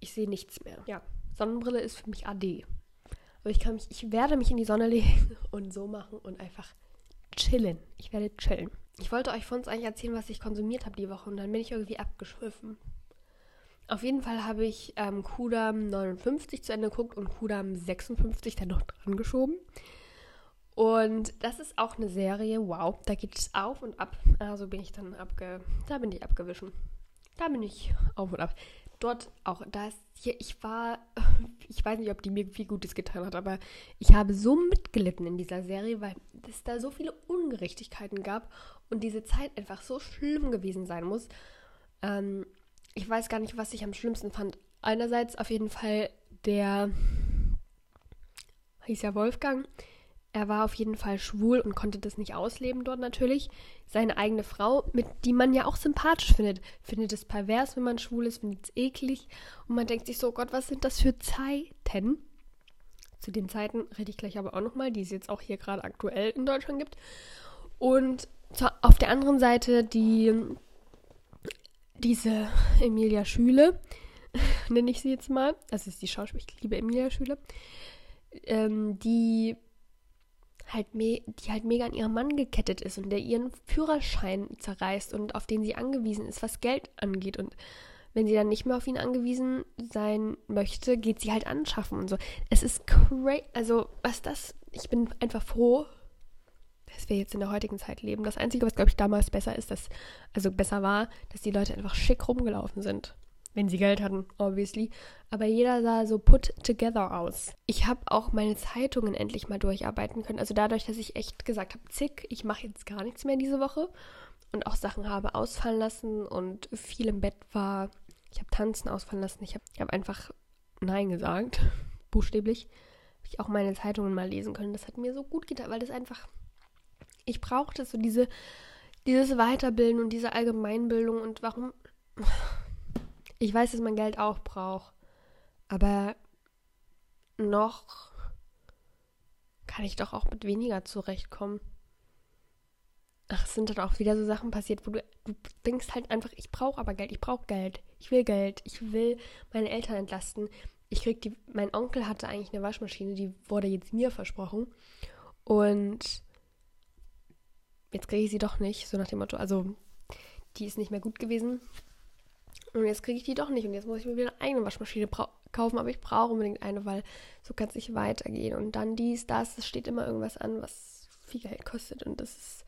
Ich 0.00 0.12
sehe 0.12 0.28
nichts 0.28 0.62
mehr. 0.64 0.82
Ja, 0.86 1.02
Sonnenbrille 1.36 1.80
ist 1.80 1.96
für 1.96 2.10
mich 2.10 2.26
AD. 2.26 2.64
Aber 3.40 3.50
ich 3.50 3.60
kann 3.60 3.74
mich, 3.74 3.86
ich 3.90 4.10
werde 4.10 4.36
mich 4.36 4.50
in 4.50 4.56
die 4.56 4.64
Sonne 4.64 4.86
legen 4.88 5.36
und 5.50 5.72
so 5.72 5.86
machen 5.86 6.18
und 6.18 6.40
einfach 6.40 6.74
chillen. 7.36 7.78
Ich 7.98 8.12
werde 8.12 8.34
chillen. 8.36 8.70
Ich 8.98 9.12
wollte 9.12 9.30
euch 9.30 9.44
von 9.44 9.58
uns 9.58 9.68
eigentlich 9.68 9.84
erzählen, 9.84 10.14
was 10.14 10.30
ich 10.30 10.40
konsumiert 10.40 10.86
habe 10.86 10.96
die 10.96 11.10
Woche 11.10 11.30
und 11.30 11.36
dann 11.36 11.52
bin 11.52 11.60
ich 11.60 11.72
irgendwie 11.72 11.98
abgeschwiffen. 11.98 12.78
Auf 13.88 14.02
jeden 14.02 14.22
Fall 14.22 14.44
habe 14.44 14.64
ich 14.64 14.94
ähm, 14.96 15.22
Kudam 15.22 15.90
59 15.90 16.64
zu 16.64 16.72
Ende 16.72 16.90
geguckt 16.90 17.16
und 17.16 17.28
Kudam 17.28 17.76
56 17.76 18.56
dann 18.56 18.68
noch 18.68 18.82
dran 18.82 19.16
geschoben. 19.16 19.54
Und 20.74 21.32
das 21.42 21.60
ist 21.60 21.78
auch 21.78 21.96
eine 21.96 22.08
Serie, 22.08 22.66
wow, 22.66 22.98
da 23.06 23.14
geht 23.14 23.38
es 23.38 23.54
auf 23.54 23.82
und 23.82 23.98
ab. 24.00 24.16
Also 24.38 24.66
bin 24.66 24.80
ich 24.80 24.92
dann 24.92 25.14
abge... 25.14 25.60
Da 25.88 25.98
bin 25.98 26.12
ich 26.12 26.22
abgewichen. 26.22 26.72
Da 27.36 27.48
bin 27.48 27.62
ich 27.62 27.94
auf 28.14 28.32
und 28.32 28.40
ab. 28.40 28.54
Dort 28.98 29.30
auch, 29.44 29.62
da 29.70 29.88
ist 29.88 29.98
hier, 30.14 30.38
ich 30.40 30.62
war, 30.62 30.98
ich 31.68 31.84
weiß 31.84 31.98
nicht, 31.98 32.10
ob 32.10 32.22
die 32.22 32.30
mir 32.30 32.46
viel 32.46 32.66
Gutes 32.66 32.94
getan 32.94 33.24
hat, 33.24 33.34
aber 33.34 33.58
ich 33.98 34.14
habe 34.14 34.34
so 34.34 34.56
mitgelitten 34.56 35.26
in 35.26 35.36
dieser 35.36 35.62
Serie, 35.62 36.00
weil 36.00 36.14
es 36.48 36.62
da 36.62 36.78
so 36.78 36.90
viele 36.90 37.12
Ungerechtigkeiten 37.26 38.22
gab 38.22 38.52
und 38.90 39.02
diese 39.02 39.24
Zeit 39.24 39.50
einfach 39.56 39.82
so 39.82 39.98
schlimm 39.98 40.50
gewesen 40.50 40.86
sein 40.86 41.04
muss. 41.04 41.28
Ähm, 42.02 42.46
ich 42.94 43.08
weiß 43.08 43.28
gar 43.28 43.40
nicht, 43.40 43.56
was 43.56 43.74
ich 43.74 43.84
am 43.84 43.94
schlimmsten 43.94 44.30
fand. 44.30 44.58
Einerseits 44.80 45.36
auf 45.36 45.50
jeden 45.50 45.70
Fall 45.70 46.10
der, 46.44 46.90
hieß 48.84 49.02
ja 49.02 49.14
Wolfgang, 49.14 49.68
er 50.36 50.48
war 50.48 50.66
auf 50.66 50.74
jeden 50.74 50.96
Fall 50.96 51.18
schwul 51.18 51.60
und 51.60 51.74
konnte 51.74 51.98
das 51.98 52.18
nicht 52.18 52.34
ausleben 52.34 52.84
dort 52.84 53.00
natürlich. 53.00 53.48
Seine 53.86 54.18
eigene 54.18 54.42
Frau, 54.42 54.84
mit 54.92 55.06
die 55.24 55.32
man 55.32 55.54
ja 55.54 55.64
auch 55.64 55.76
sympathisch 55.76 56.34
findet, 56.34 56.60
findet 56.82 57.14
es 57.14 57.24
pervers, 57.24 57.74
wenn 57.74 57.84
man 57.84 57.96
schwul 57.96 58.26
ist, 58.26 58.40
findet 58.40 58.64
es 58.64 58.72
eklig. 58.76 59.28
Und 59.66 59.76
man 59.76 59.86
denkt 59.86 60.04
sich 60.04 60.18
so, 60.18 60.32
Gott, 60.32 60.52
was 60.52 60.68
sind 60.68 60.84
das 60.84 61.00
für 61.00 61.18
Zeiten? 61.18 62.18
Zu 63.18 63.30
den 63.30 63.48
Zeiten 63.48 63.86
rede 63.96 64.10
ich 64.10 64.18
gleich 64.18 64.36
aber 64.36 64.52
auch 64.52 64.60
nochmal, 64.60 64.92
die 64.92 65.00
es 65.00 65.10
jetzt 65.10 65.30
auch 65.30 65.40
hier 65.40 65.56
gerade 65.56 65.84
aktuell 65.84 66.28
in 66.32 66.44
Deutschland 66.44 66.80
gibt. 66.80 66.98
Und 67.78 68.28
auf 68.82 68.98
der 68.98 69.08
anderen 69.08 69.38
Seite 69.38 69.84
die 69.84 70.34
diese 71.98 72.50
Emilia 72.82 73.24
Schüle, 73.24 73.80
nenne 74.68 74.90
ich 74.90 75.00
sie 75.00 75.08
jetzt 75.08 75.30
mal, 75.30 75.56
das 75.70 75.86
ist 75.86 76.02
die 76.02 76.08
Schauspielerin, 76.08 76.52
ich 76.54 76.62
liebe 76.62 76.76
Emilia 76.76 77.08
Schüle, 77.08 77.38
ähm, 78.44 78.98
die 78.98 79.56
halt 80.66 80.86
die 80.94 81.22
halt 81.48 81.64
mega 81.64 81.86
an 81.86 81.94
ihren 81.94 82.12
Mann 82.12 82.36
gekettet 82.36 82.80
ist 82.80 82.98
und 82.98 83.10
der 83.10 83.20
ihren 83.20 83.52
Führerschein 83.66 84.48
zerreißt 84.58 85.14
und 85.14 85.34
auf 85.34 85.46
den 85.46 85.62
sie 85.62 85.76
angewiesen 85.76 86.26
ist, 86.26 86.42
was 86.42 86.60
Geld 86.60 86.90
angeht. 86.96 87.38
Und 87.38 87.56
wenn 88.14 88.26
sie 88.26 88.34
dann 88.34 88.48
nicht 88.48 88.66
mehr 88.66 88.76
auf 88.76 88.86
ihn 88.86 88.98
angewiesen 88.98 89.64
sein 89.92 90.36
möchte, 90.48 90.96
geht 90.98 91.20
sie 91.20 91.32
halt 91.32 91.46
anschaffen 91.46 91.98
und 91.98 92.08
so. 92.08 92.16
Es 92.50 92.62
ist 92.62 92.86
crazy. 92.86 93.44
Also, 93.52 93.88
was 94.02 94.22
das. 94.22 94.54
Ich 94.72 94.88
bin 94.88 95.08
einfach 95.20 95.42
froh, 95.42 95.86
dass 96.86 97.08
wir 97.08 97.16
jetzt 97.16 97.34
in 97.34 97.40
der 97.40 97.50
heutigen 97.50 97.78
Zeit 97.78 98.02
leben. 98.02 98.24
Das 98.24 98.36
Einzige, 98.36 98.66
was, 98.66 98.74
glaube 98.74 98.90
ich, 98.90 98.96
damals 98.96 99.30
besser 99.30 99.56
ist, 99.56 99.70
dass, 99.70 99.88
also 100.32 100.50
besser 100.50 100.82
war, 100.82 101.08
dass 101.30 101.42
die 101.42 101.50
Leute 101.50 101.74
einfach 101.74 101.94
schick 101.94 102.26
rumgelaufen 102.26 102.82
sind 102.82 103.14
wenn 103.56 103.68
sie 103.68 103.78
Geld 103.78 104.02
hatten, 104.02 104.26
obviously. 104.38 104.90
Aber 105.30 105.46
jeder 105.46 105.82
sah 105.82 106.06
so 106.06 106.18
put 106.18 106.52
together 106.62 107.18
aus. 107.18 107.54
Ich 107.64 107.86
habe 107.86 108.00
auch 108.06 108.32
meine 108.32 108.54
Zeitungen 108.54 109.14
endlich 109.14 109.48
mal 109.48 109.58
durcharbeiten 109.58 110.22
können. 110.22 110.38
Also 110.38 110.54
dadurch, 110.54 110.84
dass 110.84 110.98
ich 110.98 111.16
echt 111.16 111.44
gesagt 111.44 111.74
habe, 111.74 111.84
zick, 111.88 112.26
ich 112.28 112.44
mache 112.44 112.66
jetzt 112.66 112.84
gar 112.84 113.02
nichts 113.02 113.24
mehr 113.24 113.36
diese 113.36 113.58
Woche 113.58 113.88
und 114.52 114.66
auch 114.66 114.76
Sachen 114.76 115.08
habe 115.08 115.34
ausfallen 115.34 115.78
lassen 115.78 116.26
und 116.26 116.68
viel 116.74 117.08
im 117.08 117.20
Bett 117.20 117.34
war. 117.52 117.90
Ich 118.30 118.38
habe 118.38 118.50
Tanzen 118.50 118.90
ausfallen 118.90 119.22
lassen. 119.22 119.42
Ich 119.42 119.54
habe 119.54 119.64
hab 119.80 119.90
einfach 119.90 120.30
Nein 120.80 121.08
gesagt, 121.08 121.60
buchstäblich. 122.10 122.68
Habe 123.18 123.28
ich 123.30 123.40
auch 123.40 123.48
meine 123.48 123.72
Zeitungen 123.72 124.12
mal 124.12 124.28
lesen 124.28 124.52
können. 124.52 124.74
Das 124.74 124.86
hat 124.86 124.98
mir 124.98 125.14
so 125.14 125.24
gut 125.24 125.46
getan, 125.46 125.70
weil 125.70 125.80
das 125.80 125.90
einfach, 125.90 126.28
ich 127.24 127.40
brauchte 127.40 127.86
so 127.86 127.96
diese, 127.96 128.28
dieses 129.06 129.38
Weiterbilden 129.38 130.02
und 130.02 130.10
diese 130.10 130.34
Allgemeinbildung 130.34 131.22
und 131.22 131.42
warum 131.42 131.72
ich 133.38 133.52
weiß, 133.52 133.72
dass 133.72 133.80
man 133.80 133.96
Geld 133.96 134.18
auch 134.18 134.38
braucht. 134.40 134.92
Aber 135.68 136.16
noch 137.38 138.12
kann 139.66 139.84
ich 139.84 139.96
doch 139.96 140.12
auch 140.12 140.30
mit 140.30 140.44
weniger 140.44 140.84
zurechtkommen. 140.84 141.60
Ach, 143.28 143.44
es 143.44 143.54
sind 143.54 143.70
dann 143.70 143.84
auch 143.84 143.98
wieder 143.98 144.16
so 144.16 144.24
Sachen 144.24 144.52
passiert, 144.52 144.86
wo 144.86 144.92
du, 144.92 145.04
du 145.24 145.34
denkst 145.66 145.94
halt 145.94 146.10
einfach, 146.10 146.30
ich 146.36 146.52
brauche 146.52 146.78
aber 146.78 146.94
Geld, 146.94 147.10
ich 147.10 147.20
brauche 147.20 147.46
Geld, 147.46 147.82
ich 147.98 148.12
will 148.12 148.22
Geld, 148.22 148.62
ich 148.64 148.92
will 148.92 149.18
meine 149.52 149.68
Eltern 149.68 149.96
entlasten. 149.96 150.48
Ich 150.88 151.02
krieg 151.02 151.20
die, 151.20 151.36
mein 151.52 151.74
Onkel 151.74 152.06
hatte 152.06 152.28
eigentlich 152.28 152.52
eine 152.52 152.62
Waschmaschine, 152.62 153.14
die 153.14 153.34
wurde 153.48 153.66
jetzt 153.66 153.92
mir 153.92 154.12
versprochen. 154.12 154.72
Und 155.42 156.22
jetzt 157.92 158.06
kriege 158.06 158.22
ich 158.22 158.30
sie 158.30 158.38
doch 158.38 158.60
nicht, 158.60 158.88
so 158.88 158.96
nach 158.96 159.08
dem 159.08 159.18
Motto, 159.18 159.36
also 159.36 159.74
die 160.56 160.66
ist 160.66 160.78
nicht 160.78 160.92
mehr 160.92 161.00
gut 161.00 161.18
gewesen. 161.18 161.60
Und 162.76 162.86
jetzt 162.86 163.02
kriege 163.02 163.16
ich 163.16 163.24
die 163.24 163.34
doch 163.34 163.48
nicht. 163.48 163.66
Und 163.66 163.74
jetzt 163.74 163.86
muss 163.86 164.00
ich 164.00 164.06
mir 164.06 164.16
wieder 164.16 164.32
eine 164.32 164.40
eigene 164.40 164.64
Waschmaschine 164.64 165.08
kaufen. 165.52 165.78
Aber 165.78 165.88
ich 165.88 166.00
brauche 166.00 166.32
unbedingt 166.32 166.62
eine, 166.62 166.84
weil 166.84 167.02
so 167.42 167.54
kann 167.54 167.68
es 167.68 167.74
nicht 167.74 167.94
weitergehen. 167.94 168.54
Und 168.54 168.72
dann 168.72 168.96
dies, 168.96 169.26
das. 169.26 169.56
Es 169.58 169.66
steht 169.66 169.88
immer 169.88 170.06
irgendwas 170.06 170.36
an, 170.36 170.60
was 170.60 171.08
viel 171.26 171.40
Geld 171.40 171.64
kostet. 171.64 172.02
Und 172.02 172.20
das 172.20 172.36
ist 172.36 172.64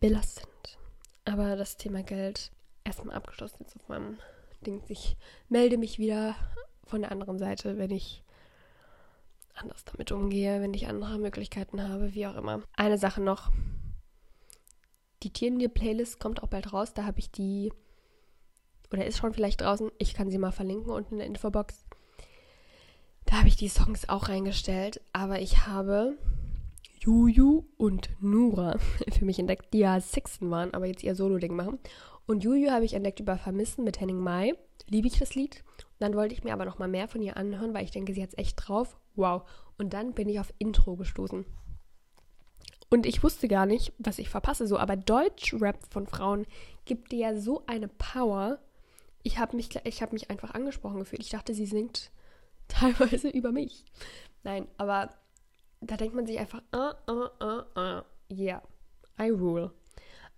belastend. 0.00 0.78
Aber 1.24 1.56
das 1.56 1.76
Thema 1.76 2.02
Geld 2.02 2.50
erstmal 2.82 3.14
abgeschlossen 3.14 3.58
jetzt 3.60 3.76
auf 3.76 3.88
meinem 3.88 4.18
Ding. 4.66 4.82
Ich 4.88 5.16
melde 5.48 5.78
mich 5.78 5.98
wieder 5.98 6.34
von 6.84 7.00
der 7.00 7.12
anderen 7.12 7.38
Seite, 7.38 7.78
wenn 7.78 7.90
ich 7.90 8.22
anders 9.54 9.84
damit 9.84 10.10
umgehe, 10.10 10.60
wenn 10.60 10.74
ich 10.74 10.88
andere 10.88 11.18
Möglichkeiten 11.18 11.88
habe, 11.88 12.14
wie 12.14 12.26
auch 12.26 12.34
immer. 12.36 12.62
Eine 12.74 12.98
Sache 12.98 13.22
noch. 13.22 13.52
Die 15.22 15.32
Tiernir-Playlist 15.32 16.18
kommt 16.18 16.42
auch 16.42 16.48
bald 16.48 16.72
raus. 16.72 16.92
Da 16.92 17.04
habe 17.04 17.20
ich 17.20 17.30
die 17.30 17.72
oder 18.94 19.06
ist 19.06 19.18
schon 19.18 19.34
vielleicht 19.34 19.60
draußen. 19.60 19.90
Ich 19.98 20.14
kann 20.14 20.30
sie 20.30 20.38
mal 20.38 20.52
verlinken 20.52 20.92
unten 20.92 21.14
in 21.14 21.18
der 21.18 21.26
Infobox. 21.26 21.84
Da 23.26 23.38
habe 23.38 23.48
ich 23.48 23.56
die 23.56 23.68
Songs 23.68 24.08
auch 24.08 24.28
reingestellt, 24.28 25.00
aber 25.12 25.40
ich 25.40 25.66
habe 25.66 26.16
Juju 27.00 27.64
und 27.76 28.10
Nura 28.20 28.78
für 29.18 29.24
mich 29.24 29.40
entdeckt, 29.40 29.74
die 29.74 29.80
ja 29.80 30.00
Sixten 30.00 30.48
waren, 30.50 30.72
aber 30.74 30.86
jetzt 30.86 31.02
ihr 31.02 31.16
Solo-Ding 31.16 31.56
machen. 31.56 31.80
Und 32.26 32.44
Juju 32.44 32.70
habe 32.70 32.84
ich 32.84 32.94
entdeckt 32.94 33.18
über 33.18 33.36
Vermissen 33.36 33.82
mit 33.82 34.00
Henning 34.00 34.18
Mai. 34.18 34.54
Liebe 34.88 35.08
ich 35.08 35.18
das 35.18 35.34
Lied. 35.34 35.64
Und 35.76 36.00
dann 36.00 36.14
wollte 36.14 36.34
ich 36.34 36.44
mir 36.44 36.52
aber 36.52 36.64
noch 36.64 36.78
mal 36.78 36.88
mehr 36.88 37.08
von 37.08 37.20
ihr 37.20 37.36
anhören, 37.36 37.74
weil 37.74 37.84
ich 37.84 37.90
denke, 37.90 38.14
sie 38.14 38.22
hat 38.22 38.30
es 38.30 38.38
echt 38.38 38.56
drauf. 38.56 38.96
Wow. 39.16 39.42
Und 39.76 39.92
dann 39.92 40.14
bin 40.14 40.28
ich 40.28 40.38
auf 40.38 40.54
Intro 40.58 40.94
gestoßen. 40.94 41.44
Und 42.90 43.06
ich 43.06 43.24
wusste 43.24 43.48
gar 43.48 43.66
nicht, 43.66 43.92
was 43.98 44.20
ich 44.20 44.28
verpasse 44.28 44.68
so, 44.68 44.78
aber 44.78 44.94
Deutsch-Rap 44.94 45.78
von 45.90 46.06
Frauen 46.06 46.46
gibt 46.84 47.10
dir 47.10 47.18
ja 47.18 47.36
so 47.36 47.64
eine 47.66 47.88
Power 47.88 48.60
ich 49.24 49.38
habe 49.38 49.56
mich, 49.56 49.70
hab 49.70 50.12
mich 50.12 50.30
einfach 50.30 50.54
angesprochen 50.54 51.00
gefühlt. 51.00 51.22
Ich 51.22 51.30
dachte, 51.30 51.54
sie 51.54 51.66
singt 51.66 52.12
teilweise 52.68 53.28
über 53.28 53.50
mich. 53.50 53.84
Nein, 54.44 54.68
aber 54.76 55.10
da 55.80 55.96
denkt 55.96 56.14
man 56.14 56.26
sich 56.26 56.38
einfach, 56.38 56.62
ah, 56.70 56.94
ah, 57.06 57.30
ah, 57.40 57.66
ah, 57.74 58.04
yeah, 58.30 58.62
I 59.20 59.30
rule. 59.30 59.72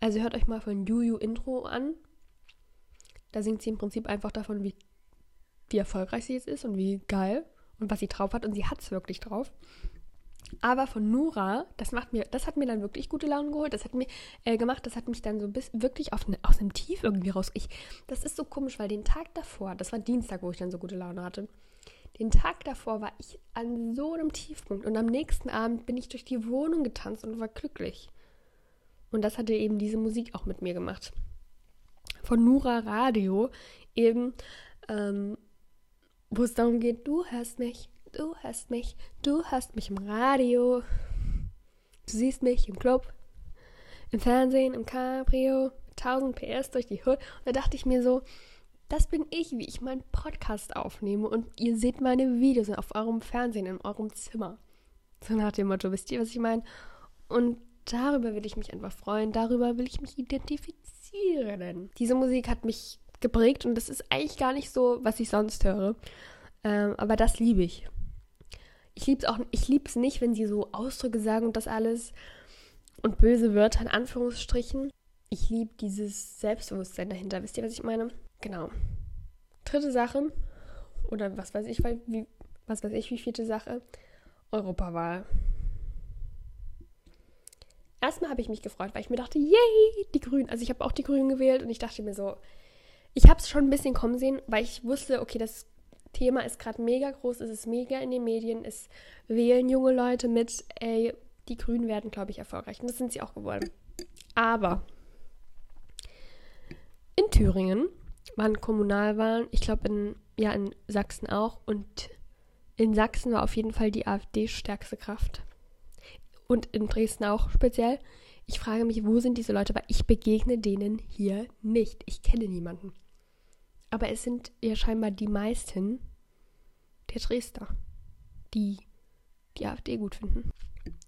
Also 0.01 0.21
hört 0.21 0.35
euch 0.35 0.47
mal 0.47 0.61
von 0.61 0.87
Juju 0.87 1.17
Intro 1.17 1.63
an. 1.65 1.95
Da 3.33 3.43
singt 3.43 3.63
sie 3.63 3.71
im 3.71 3.79
Prinzip 3.79 4.07
einfach 4.07 4.31
davon, 4.31 4.63
wie, 4.63 4.75
wie 5.69 5.79
erfolgreich 5.79 6.25
sie 6.25 6.35
jetzt 6.35 6.49
ist 6.49 6.65
und 6.65 6.77
wie 6.77 7.01
geil 7.09 7.45
und 7.81 7.91
was 7.91 8.01
sie 8.01 8.09
drauf 8.09 8.33
hat. 8.33 8.47
Und 8.47 8.55
sie 8.55 8.67
hat 8.67 8.81
es 8.81 8.91
wirklich 8.91 9.21
drauf. 9.21 9.53
Aber 10.61 10.87
von 10.87 11.11
Nura, 11.11 11.67
das 11.77 11.93
macht 11.93 12.13
mir, 12.13 12.25
das 12.31 12.47
hat 12.47 12.57
mir 12.57 12.67
dann 12.67 12.81
wirklich 12.81 13.09
gute 13.09 13.27
Laune 13.27 13.51
geholt. 13.51 13.73
Das 13.73 13.85
hat 13.85 13.95
mir 13.95 14.07
äh, 14.45 14.57
gemacht, 14.57 14.87
das 14.87 14.97
hat 14.97 15.09
mich 15.09 15.23
dann 15.23 15.41
so 15.41 15.49
bis 15.49 15.71
wirklich 15.73 16.13
auf 16.13 16.29
ne, 16.29 16.39
aus 16.43 16.61
einem 16.61 16.73
Tief 16.73 17.03
irgendwie 17.03 17.31
raus. 17.31 17.51
Ich, 17.55 17.69
das 18.07 18.25
ist 18.25 18.37
so 18.37 18.45
komisch, 18.45 18.79
weil 18.79 18.89
den 18.89 19.05
Tag 19.05 19.35
davor, 19.35 19.75
das 19.75 19.93
war 19.93 19.99
Dienstag, 19.99 20.43
wo 20.43 20.51
ich 20.51 20.59
dann 20.59 20.71
so 20.71 20.79
gute 20.79 20.97
Laune 20.97 21.23
hatte. 21.23 21.49
Den 22.19 22.31
Tag 22.31 22.65
davor 22.65 23.01
war 23.01 23.13
ich 23.19 23.39
an 23.53 23.95
so 23.95 24.15
einem 24.15 24.33
Tiefpunkt 24.33 24.87
und 24.87 24.97
am 24.97 25.07
nächsten 25.07 25.51
Abend 25.51 25.85
bin 25.85 25.97
ich 25.97 26.09
durch 26.09 26.25
die 26.25 26.49
Wohnung 26.49 26.83
getanzt 26.83 27.25
und 27.25 27.39
war 27.39 27.49
glücklich. 27.49 28.09
Und 29.11 29.23
das 29.23 29.39
hatte 29.39 29.53
eben 29.53 29.79
diese 29.79 29.99
Musik 29.99 30.35
auch 30.35 30.47
mit 30.47 30.63
mir 30.63 30.75
gemacht. 30.75 31.13
Von 32.23 32.45
Nura 32.45 32.79
Radio 32.81 33.51
eben, 33.95 34.33
ähm, 34.89 35.37
wo 36.31 36.43
es 36.43 36.55
darum 36.55 36.81
geht, 36.81 37.07
du 37.07 37.25
hörst 37.27 37.59
mich, 37.59 37.89
Du 38.17 38.35
hörst 38.41 38.71
mich, 38.71 38.97
du 39.21 39.45
hörst 39.45 39.77
mich 39.77 39.91
im 39.91 39.99
Radio. 39.99 40.81
Du 40.81 42.17
siehst 42.17 42.43
mich 42.43 42.67
im 42.67 42.79
Club, 42.79 43.13
im 44.11 44.21
Fernsehen, 44.21 44.73
im 44.73 44.87
Cabrio, 44.87 45.71
1000 46.01 46.35
PS 46.35 46.71
durch 46.71 46.87
die 46.87 47.03
Hood. 47.05 47.19
Und 47.19 47.47
da 47.47 47.53
dachte 47.53 47.77
ich 47.77 47.85
mir 47.85 48.03
so, 48.03 48.23
das 48.89 49.07
bin 49.07 49.27
ich, 49.29 49.53
wie 49.53 49.69
ich 49.69 49.83
meinen 49.83 50.03
Podcast 50.13 50.77
aufnehme 50.77 51.29
und 51.29 51.47
ihr 51.61 51.77
seht 51.77 52.01
meine 52.01 52.41
Videos 52.41 52.71
auf 52.71 52.95
eurem 52.95 53.21
Fernsehen, 53.21 53.67
in 53.67 53.83
eurem 53.83 54.11
Zimmer. 54.15 54.57
So 55.23 55.35
nach 55.35 55.53
dem 55.53 55.67
Motto, 55.67 55.93
wisst 55.93 56.11
ihr, 56.11 56.19
was 56.19 56.31
ich 56.31 56.39
meine? 56.39 56.63
Und 57.29 57.59
darüber 57.85 58.35
will 58.35 58.47
ich 58.47 58.57
mich 58.57 58.73
einfach 58.73 58.93
freuen, 58.93 59.33
darüber 59.33 59.77
will 59.77 59.87
ich 59.87 60.01
mich 60.01 60.17
identifizieren. 60.17 61.91
Diese 61.99 62.15
Musik 62.15 62.49
hat 62.49 62.65
mich 62.65 62.99
geprägt 63.21 63.67
und 63.67 63.75
das 63.75 63.91
ist 63.91 64.11
eigentlich 64.11 64.39
gar 64.39 64.55
nicht 64.55 64.71
so, 64.71 65.01
was 65.03 65.21
ich 65.21 65.29
sonst 65.29 65.65
höre. 65.65 65.97
Ähm, 66.65 66.95
aber 66.97 67.17
das 67.17 67.39
liebe 67.39 67.63
ich 67.63 67.87
ich 68.97 69.07
liebe 69.07 69.23
es 69.23 69.29
auch, 69.29 69.39
ich 69.51 69.69
liebe 69.69 69.85
es 69.87 69.95
nicht, 69.95 70.21
wenn 70.21 70.35
sie 70.35 70.47
so 70.47 70.73
Ausdrücke 70.73 71.21
sagen 71.21 71.47
und 71.47 71.57
das 71.57 71.69
alles 71.69 72.13
und 73.03 73.19
böse 73.19 73.55
Wörter 73.55 73.83
in 73.83 73.89
Anführungsstrichen. 73.89 74.91
Ich 75.29 75.51
liebe 75.51 75.71
dieses 75.81 76.41
Selbstbewusstsein 76.41 77.11
dahinter. 77.11 77.43
Wisst 77.43 77.59
ihr, 77.59 77.65
was 77.65 77.73
ich 77.73 77.83
meine? 77.83 78.09
Genau. 78.41 78.71
dritte 79.65 79.93
Sache, 79.93 80.33
oder 81.11 81.37
was 81.37 81.53
weiß 81.53 81.67
ich, 81.67 81.83
wie, 81.85 82.27
was 82.67 82.83
weiß 82.83 82.93
ich, 82.93 83.11
wie 83.11 83.19
vierte 83.19 83.45
Sache, 83.45 83.83
Europawahl. 84.51 85.27
Erstmal 88.01 88.31
habe 88.31 88.41
ich 88.41 88.49
mich 88.49 88.63
gefreut, 88.63 88.91
weil 88.95 89.03
ich 89.03 89.11
mir 89.11 89.17
dachte, 89.17 89.39
yay, 89.39 90.07
die 90.15 90.21
Grünen. 90.21 90.49
Also 90.49 90.63
ich 90.63 90.71
habe 90.71 90.85
auch 90.85 90.93
die 90.93 91.03
Grünen 91.03 91.29
gewählt 91.29 91.63
und 91.63 91.71
ich 91.71 91.79
dachte 91.79 92.03
mir 92.03 92.15
so, 92.15 92.37
ich 93.15 93.29
habe 93.29 93.41
es 93.41 93.49
schon 93.49 93.65
ein 93.65 93.71
bisschen 93.71 93.95
kommen 93.95 94.19
sehen, 94.19 94.41
weil 94.47 94.63
ich 94.63 94.85
wusste, 94.85 95.21
okay, 95.21 95.39
das 95.39 95.67
Thema 96.17 96.41
ist 96.45 96.59
gerade 96.59 96.81
mega 96.81 97.11
groß, 97.11 97.43
es 97.43 97.51
ist 97.51 97.67
mega 97.67 97.99
in 98.01 98.11
den 98.11 98.25
Medien, 98.25 98.65
es 98.65 98.89
wählen 99.29 99.69
junge 99.69 99.93
Leute 99.93 100.29
mit, 100.29 100.65
ey, 100.81 101.13
die 101.49 101.59
Grünen 101.59 101.89
werden, 101.89 102.11
glaube 102.11 102.31
ich, 102.31 102.39
erfolgreich. 102.39 102.81
Und 102.81 102.89
das 102.89 102.97
sind 102.97 103.13
sie 103.13 103.21
auch 103.21 103.35
geworden. 103.35 103.71
Aber 104.35 104.83
in 107.17 107.31
Thüringen 107.31 107.89
waren 108.35 108.61
Kommunalwahlen, 108.61 109.49
ich 109.51 109.61
glaube 109.61 109.89
in, 109.89 110.17
ja, 110.39 110.53
in 110.53 110.75
Sachsen 110.89 111.29
auch. 111.29 111.61
Und 111.67 112.09
in 112.77 112.95
Sachsen 112.95 113.33
war 113.33 113.43
auf 113.43 113.55
jeden 113.55 113.73
Fall 113.73 113.91
die 113.91 114.07
AfD 114.07 114.49
stärkste 114.49 114.97
Kraft. 114.97 115.43
Und 116.47 116.67
in 116.67 116.87
Dresden 116.87 117.25
auch 117.25 117.51
speziell. 117.51 117.99
Ich 118.47 118.59
frage 118.59 118.87
mich, 118.87 119.05
wo 119.05 119.19
sind 119.19 119.37
diese 119.37 119.53
Leute, 119.53 119.75
weil 119.75 119.85
ich 119.89 120.07
begegne 120.07 120.57
denen 120.57 120.99
hier 120.99 121.47
nicht. 121.61 122.03
Ich 122.07 122.23
kenne 122.23 122.49
niemanden. 122.49 122.95
Aber 123.97 124.11
es 124.11 124.23
sind 124.23 124.53
ja 124.61 124.77
scheinbar 124.77 125.11
die 125.11 125.27
meisten 125.27 126.01
der 127.15 127.23
Dresdner, 127.23 127.67
die 128.53 128.77
die 129.57 129.65
AfD 129.65 129.97
gut 129.97 130.17
finden. 130.17 130.51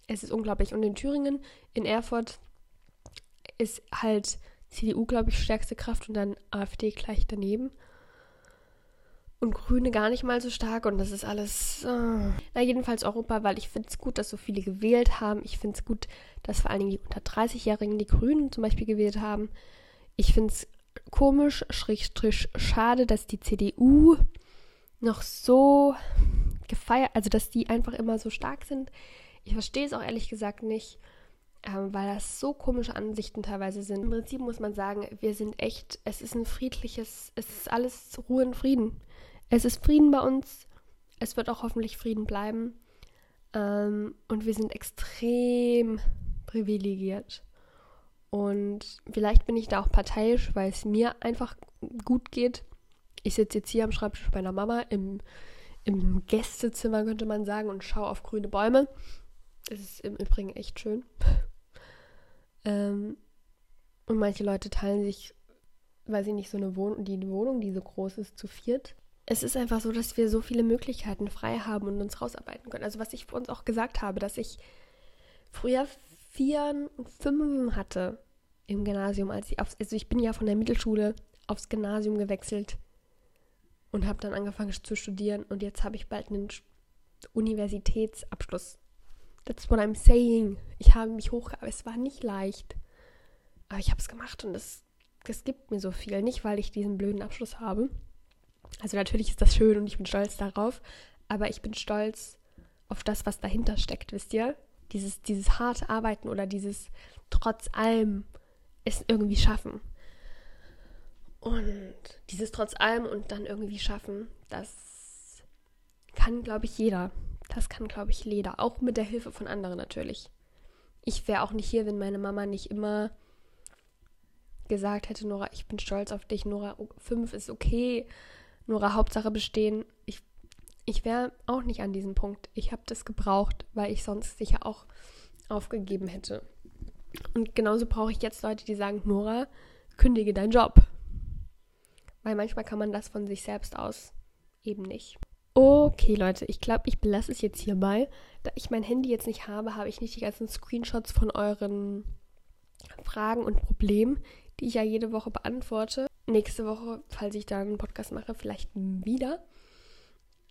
Es 0.07 0.23
ist 0.23 0.33
unglaublich. 0.33 0.73
Und 0.73 0.83
in 0.83 0.95
Thüringen, 0.95 1.45
in 1.75 1.85
Erfurt, 1.85 2.39
ist 3.59 3.83
halt 3.95 4.39
CDU, 4.71 5.05
glaube 5.05 5.29
ich, 5.29 5.39
stärkste 5.39 5.77
Kraft 5.77 6.09
und 6.09 6.15
dann 6.15 6.35
AfD 6.51 6.91
gleich 6.91 7.27
daneben. 7.27 7.73
Und 9.39 9.53
Grüne 9.53 9.91
gar 9.91 10.09
nicht 10.09 10.25
mal 10.25 10.41
so 10.41 10.49
stark 10.49 10.87
und 10.87 10.97
das 10.97 11.11
ist 11.11 11.27
alles. 11.27 11.85
Oh. 11.85 12.33
Na, 12.55 12.63
jedenfalls 12.63 13.05
Europa, 13.05 13.43
weil 13.43 13.59
ich 13.59 13.69
finde 13.69 13.91
es 13.91 13.99
gut, 13.99 14.17
dass 14.17 14.31
so 14.31 14.39
viele 14.39 14.63
gewählt 14.63 15.21
haben. 15.21 15.43
Ich 15.45 15.59
finde 15.59 15.77
es 15.77 15.85
gut, 15.85 16.09
dass 16.43 16.63
vor 16.63 16.71
allen 16.71 16.81
Dingen 16.81 16.93
die 16.93 17.01
unter 17.01 17.21
30-Jährigen 17.21 17.99
die 17.99 18.07
Grünen 18.07 18.51
zum 18.51 18.63
Beispiel 18.63 18.87
gewählt 18.87 19.21
haben. 19.21 19.51
Ich 20.17 20.33
finde 20.33 20.55
es 20.55 20.67
komisch, 21.11 21.65
schrägstrich 21.71 22.49
schade, 22.57 23.07
dass 23.07 23.27
die 23.27 23.41
CDU 23.41 24.17
noch 25.01 25.23
so 25.23 25.95
gefeiert, 26.69 27.11
also 27.15 27.31
dass 27.31 27.51
die 27.51 27.69
einfach 27.69 27.95
immer 27.95 28.19
so 28.19 28.31
stark 28.31 28.65
sind. 28.65 28.91
Ich 29.45 29.53
verstehe 29.53 29.87
es 29.87 29.93
auch 29.93 30.03
ehrlich 30.03 30.29
gesagt 30.29 30.63
nicht, 30.63 30.99
ähm, 31.63 31.93
weil 31.93 32.15
das 32.15 32.41
so 32.41 32.53
komische 32.53 32.95
Ansichten 32.95 33.43
teilweise 33.43 33.83
sind. 33.83 34.05
Im 34.05 34.11
Prinzip 34.11 34.41
muss 34.41 34.61
man 34.61 34.75
sagen, 34.75 35.09
wir 35.21 35.35
sind 35.35 35.61
echt, 35.61 35.99
es 36.05 36.23
ist 36.23 36.35
ein 36.35 36.47
friedliches, 36.47 37.33
es 37.35 37.49
ist 37.49 37.71
alles 37.71 38.21
Ruhe 38.29 38.45
und 38.45 38.55
Frieden. 38.55 39.01
Es 39.51 39.65
ist 39.65 39.85
Frieden 39.85 40.11
bei 40.11 40.21
uns, 40.21 40.67
es 41.19 41.37
wird 41.37 41.49
auch 41.49 41.63
hoffentlich 41.63 41.97
Frieden 41.97 42.27
bleiben. 42.27 42.75
Ähm, 43.55 44.15
und 44.29 44.45
wir 44.45 44.55
sind 44.55 44.75
extrem 44.75 46.01
privilegiert. 46.47 47.43
Und 48.31 48.99
vielleicht 49.11 49.47
bin 49.47 49.57
ich 49.57 49.69
da 49.69 49.81
auch 49.81 49.91
parteiisch, 49.91 50.55
weil 50.55 50.71
es 50.71 50.85
mir 50.85 51.17
einfach 51.23 51.57
gut 52.05 52.31
geht. 52.31 52.65
Ich 53.23 53.35
sitze 53.35 53.59
jetzt 53.59 53.71
hier 53.71 53.85
am 53.85 53.93
Schreibtisch 53.93 54.31
meiner 54.33 54.53
Mama 54.53 54.81
im, 54.91 55.21
im 55.85 56.25
Gästezimmer, 56.27 57.05
könnte 57.05 57.27
man 57.27 57.45
sagen, 57.45 57.69
und 57.69 57.85
schaue 57.85 58.09
auf 58.09 58.23
grüne 58.23 58.49
Bäume. 58.49 58.89
Es 59.71 59.81
ist 59.81 60.01
im 60.01 60.17
Übrigen 60.17 60.51
echt 60.51 60.79
schön. 60.81 61.05
ähm, 62.65 63.17
und 64.07 64.19
manche 64.19 64.45
Leute 64.45 64.71
teilen 64.71 65.05
sich, 65.05 65.35
weiß 66.07 66.27
ich 66.27 66.35
nicht, 66.35 66.51
so 66.51 66.57
eine 66.57 66.77
Wohnung, 66.77 67.05
die 67.05 67.29
Wohnung, 67.29 67.61
die 67.61 67.73
so 67.73 67.81
groß 67.81 68.19
ist, 68.19 68.39
zu 68.39 68.47
viert. 68.47 68.95
Es 69.27 69.43
ist 69.43 69.57
einfach 69.57 69.81
so, 69.81 69.93
dass 69.93 70.17
wir 70.17 70.31
so 70.31 70.41
viele 70.41 70.63
Möglichkeiten 70.63 71.29
frei 71.29 71.59
haben 71.59 71.87
und 71.87 72.01
uns 72.01 72.21
rausarbeiten 72.21 72.71
können. 72.71 72.85
Also 72.85 72.99
was 72.99 73.13
ich 73.13 73.27
für 73.27 73.37
uns 73.37 73.51
auch 73.51 73.67
gesagt 73.67 74.01
habe, 74.01 74.21
dass 74.21 74.39
ich 74.39 74.59
früher 75.51 75.87
vier 76.31 76.89
und 76.97 77.09
fünf 77.09 77.75
hatte 77.75 78.23
im 78.67 78.85
Gymnasium, 78.85 79.31
als 79.31 79.51
ich 79.51 79.59
aufs, 79.61 79.77
also 79.81 79.97
ich 79.97 80.09
bin 80.09 80.19
ja 80.19 80.33
von 80.33 80.47
der 80.47 80.57
Mittelschule 80.57 81.15
aufs 81.47 81.69
Gymnasium 81.69 82.19
gewechselt 82.19 82.77
und 83.91 84.07
habe 84.07 84.21
dann 84.21 84.35
angefangen 84.35 84.73
zu 84.73 84.95
studieren 84.95 85.45
und 85.45 85.63
jetzt 85.63 85.85
habe 85.85 85.97
ich 85.97 86.09
bald 86.09 86.29
einen 86.29 86.49
Universitätsabschluss. 87.33 88.79
That's 89.45 89.71
what 89.71 89.81
I'm 89.81 89.97
saying. 89.97 90.59
Ich 90.79 90.95
habe 90.95 91.11
mich 91.11 91.33
hochgearbeitet. 91.33 91.75
Es 91.75 91.87
war 91.87 91.97
nicht 91.97 92.23
leicht. 92.23 92.77
Aber 93.69 93.81
ich 93.81 93.91
habe 93.91 93.99
es 94.01 94.09
gemacht 94.09 94.45
und 94.45 94.55
es, 94.55 94.85
es 95.27 95.45
gibt 95.45 95.71
mir 95.71 95.81
so 95.81 95.91
viel. 95.91 96.21
Nicht, 96.23 96.45
weil 96.45 96.59
ich 96.59 96.71
diesen 96.71 96.99
blöden 96.99 97.23
Abschluss 97.23 97.59
habe. 97.59 97.89
Also 98.81 98.97
natürlich 98.97 99.31
ist 99.31 99.41
das 99.41 99.55
schön 99.55 99.79
und 99.79 99.87
ich 99.87 99.97
bin 99.97 100.07
stolz 100.07 100.37
darauf. 100.37 100.83
Aber 101.29 101.49
ich 101.49 101.63
bin 101.63 101.73
stolz 101.73 102.39
auf 102.89 103.03
das, 103.03 103.25
was 103.25 103.41
dahinter 103.41 103.79
steckt, 103.79 104.13
wisst 104.13 104.35
ihr? 104.35 104.55
Dieses, 104.93 105.21
dieses 105.23 105.59
harte 105.59 105.89
Arbeiten 105.89 106.29
oder 106.29 106.47
dieses 106.47 106.91
trotz 107.31 107.69
allem 107.73 108.25
es 108.85 109.05
irgendwie 109.07 109.37
schaffen. 109.37 109.81
Und 111.41 111.95
dieses 112.31 112.51
trotz 112.51 112.75
allem 112.79 113.07
und 113.07 113.31
dann 113.31 113.47
irgendwie 113.47 113.79
schaffen, 113.79 114.29
das 114.49 115.43
kann, 116.15 116.43
glaube 116.43 116.65
ich, 116.65 116.77
jeder. 116.79 117.11
Das 117.55 117.69
kann, 117.69 117.89
glaube 117.89 118.11
ich, 118.11 118.25
jeder. 118.25 118.61
Auch 118.61 118.81
mit 118.81 118.97
der 118.97 119.05
Hilfe 119.05 119.33
von 119.33 119.47
anderen 119.47 119.77
natürlich. 119.77 120.31
Ich 121.05 121.29
wäre 121.29 121.43
auch 121.43 121.53
nicht 121.53 121.69
hier, 121.69 121.87
wenn 121.87 121.99
meine 121.99 122.19
Mama 122.19 122.45
nicht 122.45 122.71
immer 122.71 123.11
gesagt 124.69 125.09
hätte, 125.09 125.27
Nora, 125.27 125.49
ich 125.53 125.67
bin 125.67 125.79
stolz 125.79 126.13
auf 126.13 126.25
dich, 126.27 126.45
Nora, 126.45 126.77
fünf 126.99 127.33
ist 127.33 127.49
okay, 127.49 128.07
Nora, 128.67 128.93
Hauptsache 128.93 129.31
bestehen. 129.31 129.85
Ich, 130.05 130.21
ich 130.89 131.05
wäre 131.05 131.33
auch 131.47 131.63
nicht 131.63 131.83
an 131.83 131.93
diesem 131.93 132.15
Punkt. 132.15 132.49
Ich 132.55 132.73
habe 132.73 132.83
das 132.87 133.05
gebraucht, 133.05 133.67
weil 133.75 133.93
ich 133.93 134.03
sonst 134.03 134.39
sicher 134.39 134.65
auch 134.65 134.87
aufgegeben 135.51 136.09
hätte. 136.09 136.43
Und 137.35 137.55
genauso 137.55 137.85
brauche 137.87 138.11
ich 138.11 138.23
jetzt 138.23 138.43
Leute, 138.43 138.65
die 138.65 138.75
sagen, 138.75 139.03
Nora, 139.05 139.49
kündige 139.99 140.33
deinen 140.33 140.51
Job. 140.51 140.81
Weil 142.23 142.37
manchmal 142.37 142.65
kann 142.65 142.79
man 142.79 142.91
das 142.91 143.09
von 143.09 143.27
sich 143.27 143.43
selbst 143.43 143.79
aus 143.79 144.13
eben 144.63 144.83
nicht. 144.83 145.19
Okay, 145.53 146.15
Leute, 146.15 146.47
ich 146.47 146.61
glaube, 146.61 146.85
ich 146.87 147.01
belasse 147.01 147.33
es 147.33 147.43
jetzt 147.43 147.61
hierbei. 147.61 148.09
Da 148.43 148.51
ich 148.55 148.71
mein 148.71 148.83
Handy 148.83 149.11
jetzt 149.11 149.27
nicht 149.27 149.47
habe, 149.47 149.77
habe 149.77 149.89
ich 149.89 150.01
nicht 150.01 150.17
die 150.17 150.21
ganzen 150.21 150.49
Screenshots 150.49 151.13
von 151.13 151.31
euren 151.31 152.05
Fragen 153.05 153.45
und 153.45 153.61
Problemen, 153.61 154.21
die 154.61 154.67
ich 154.67 154.75
ja 154.75 154.83
jede 154.83 155.13
Woche 155.13 155.31
beantworte. 155.31 156.07
Nächste 156.27 156.65
Woche, 156.65 157.03
falls 157.09 157.35
ich 157.35 157.45
da 157.45 157.61
einen 157.61 157.79
Podcast 157.79 158.13
mache, 158.13 158.35
vielleicht 158.35 158.71
wieder. 158.75 159.43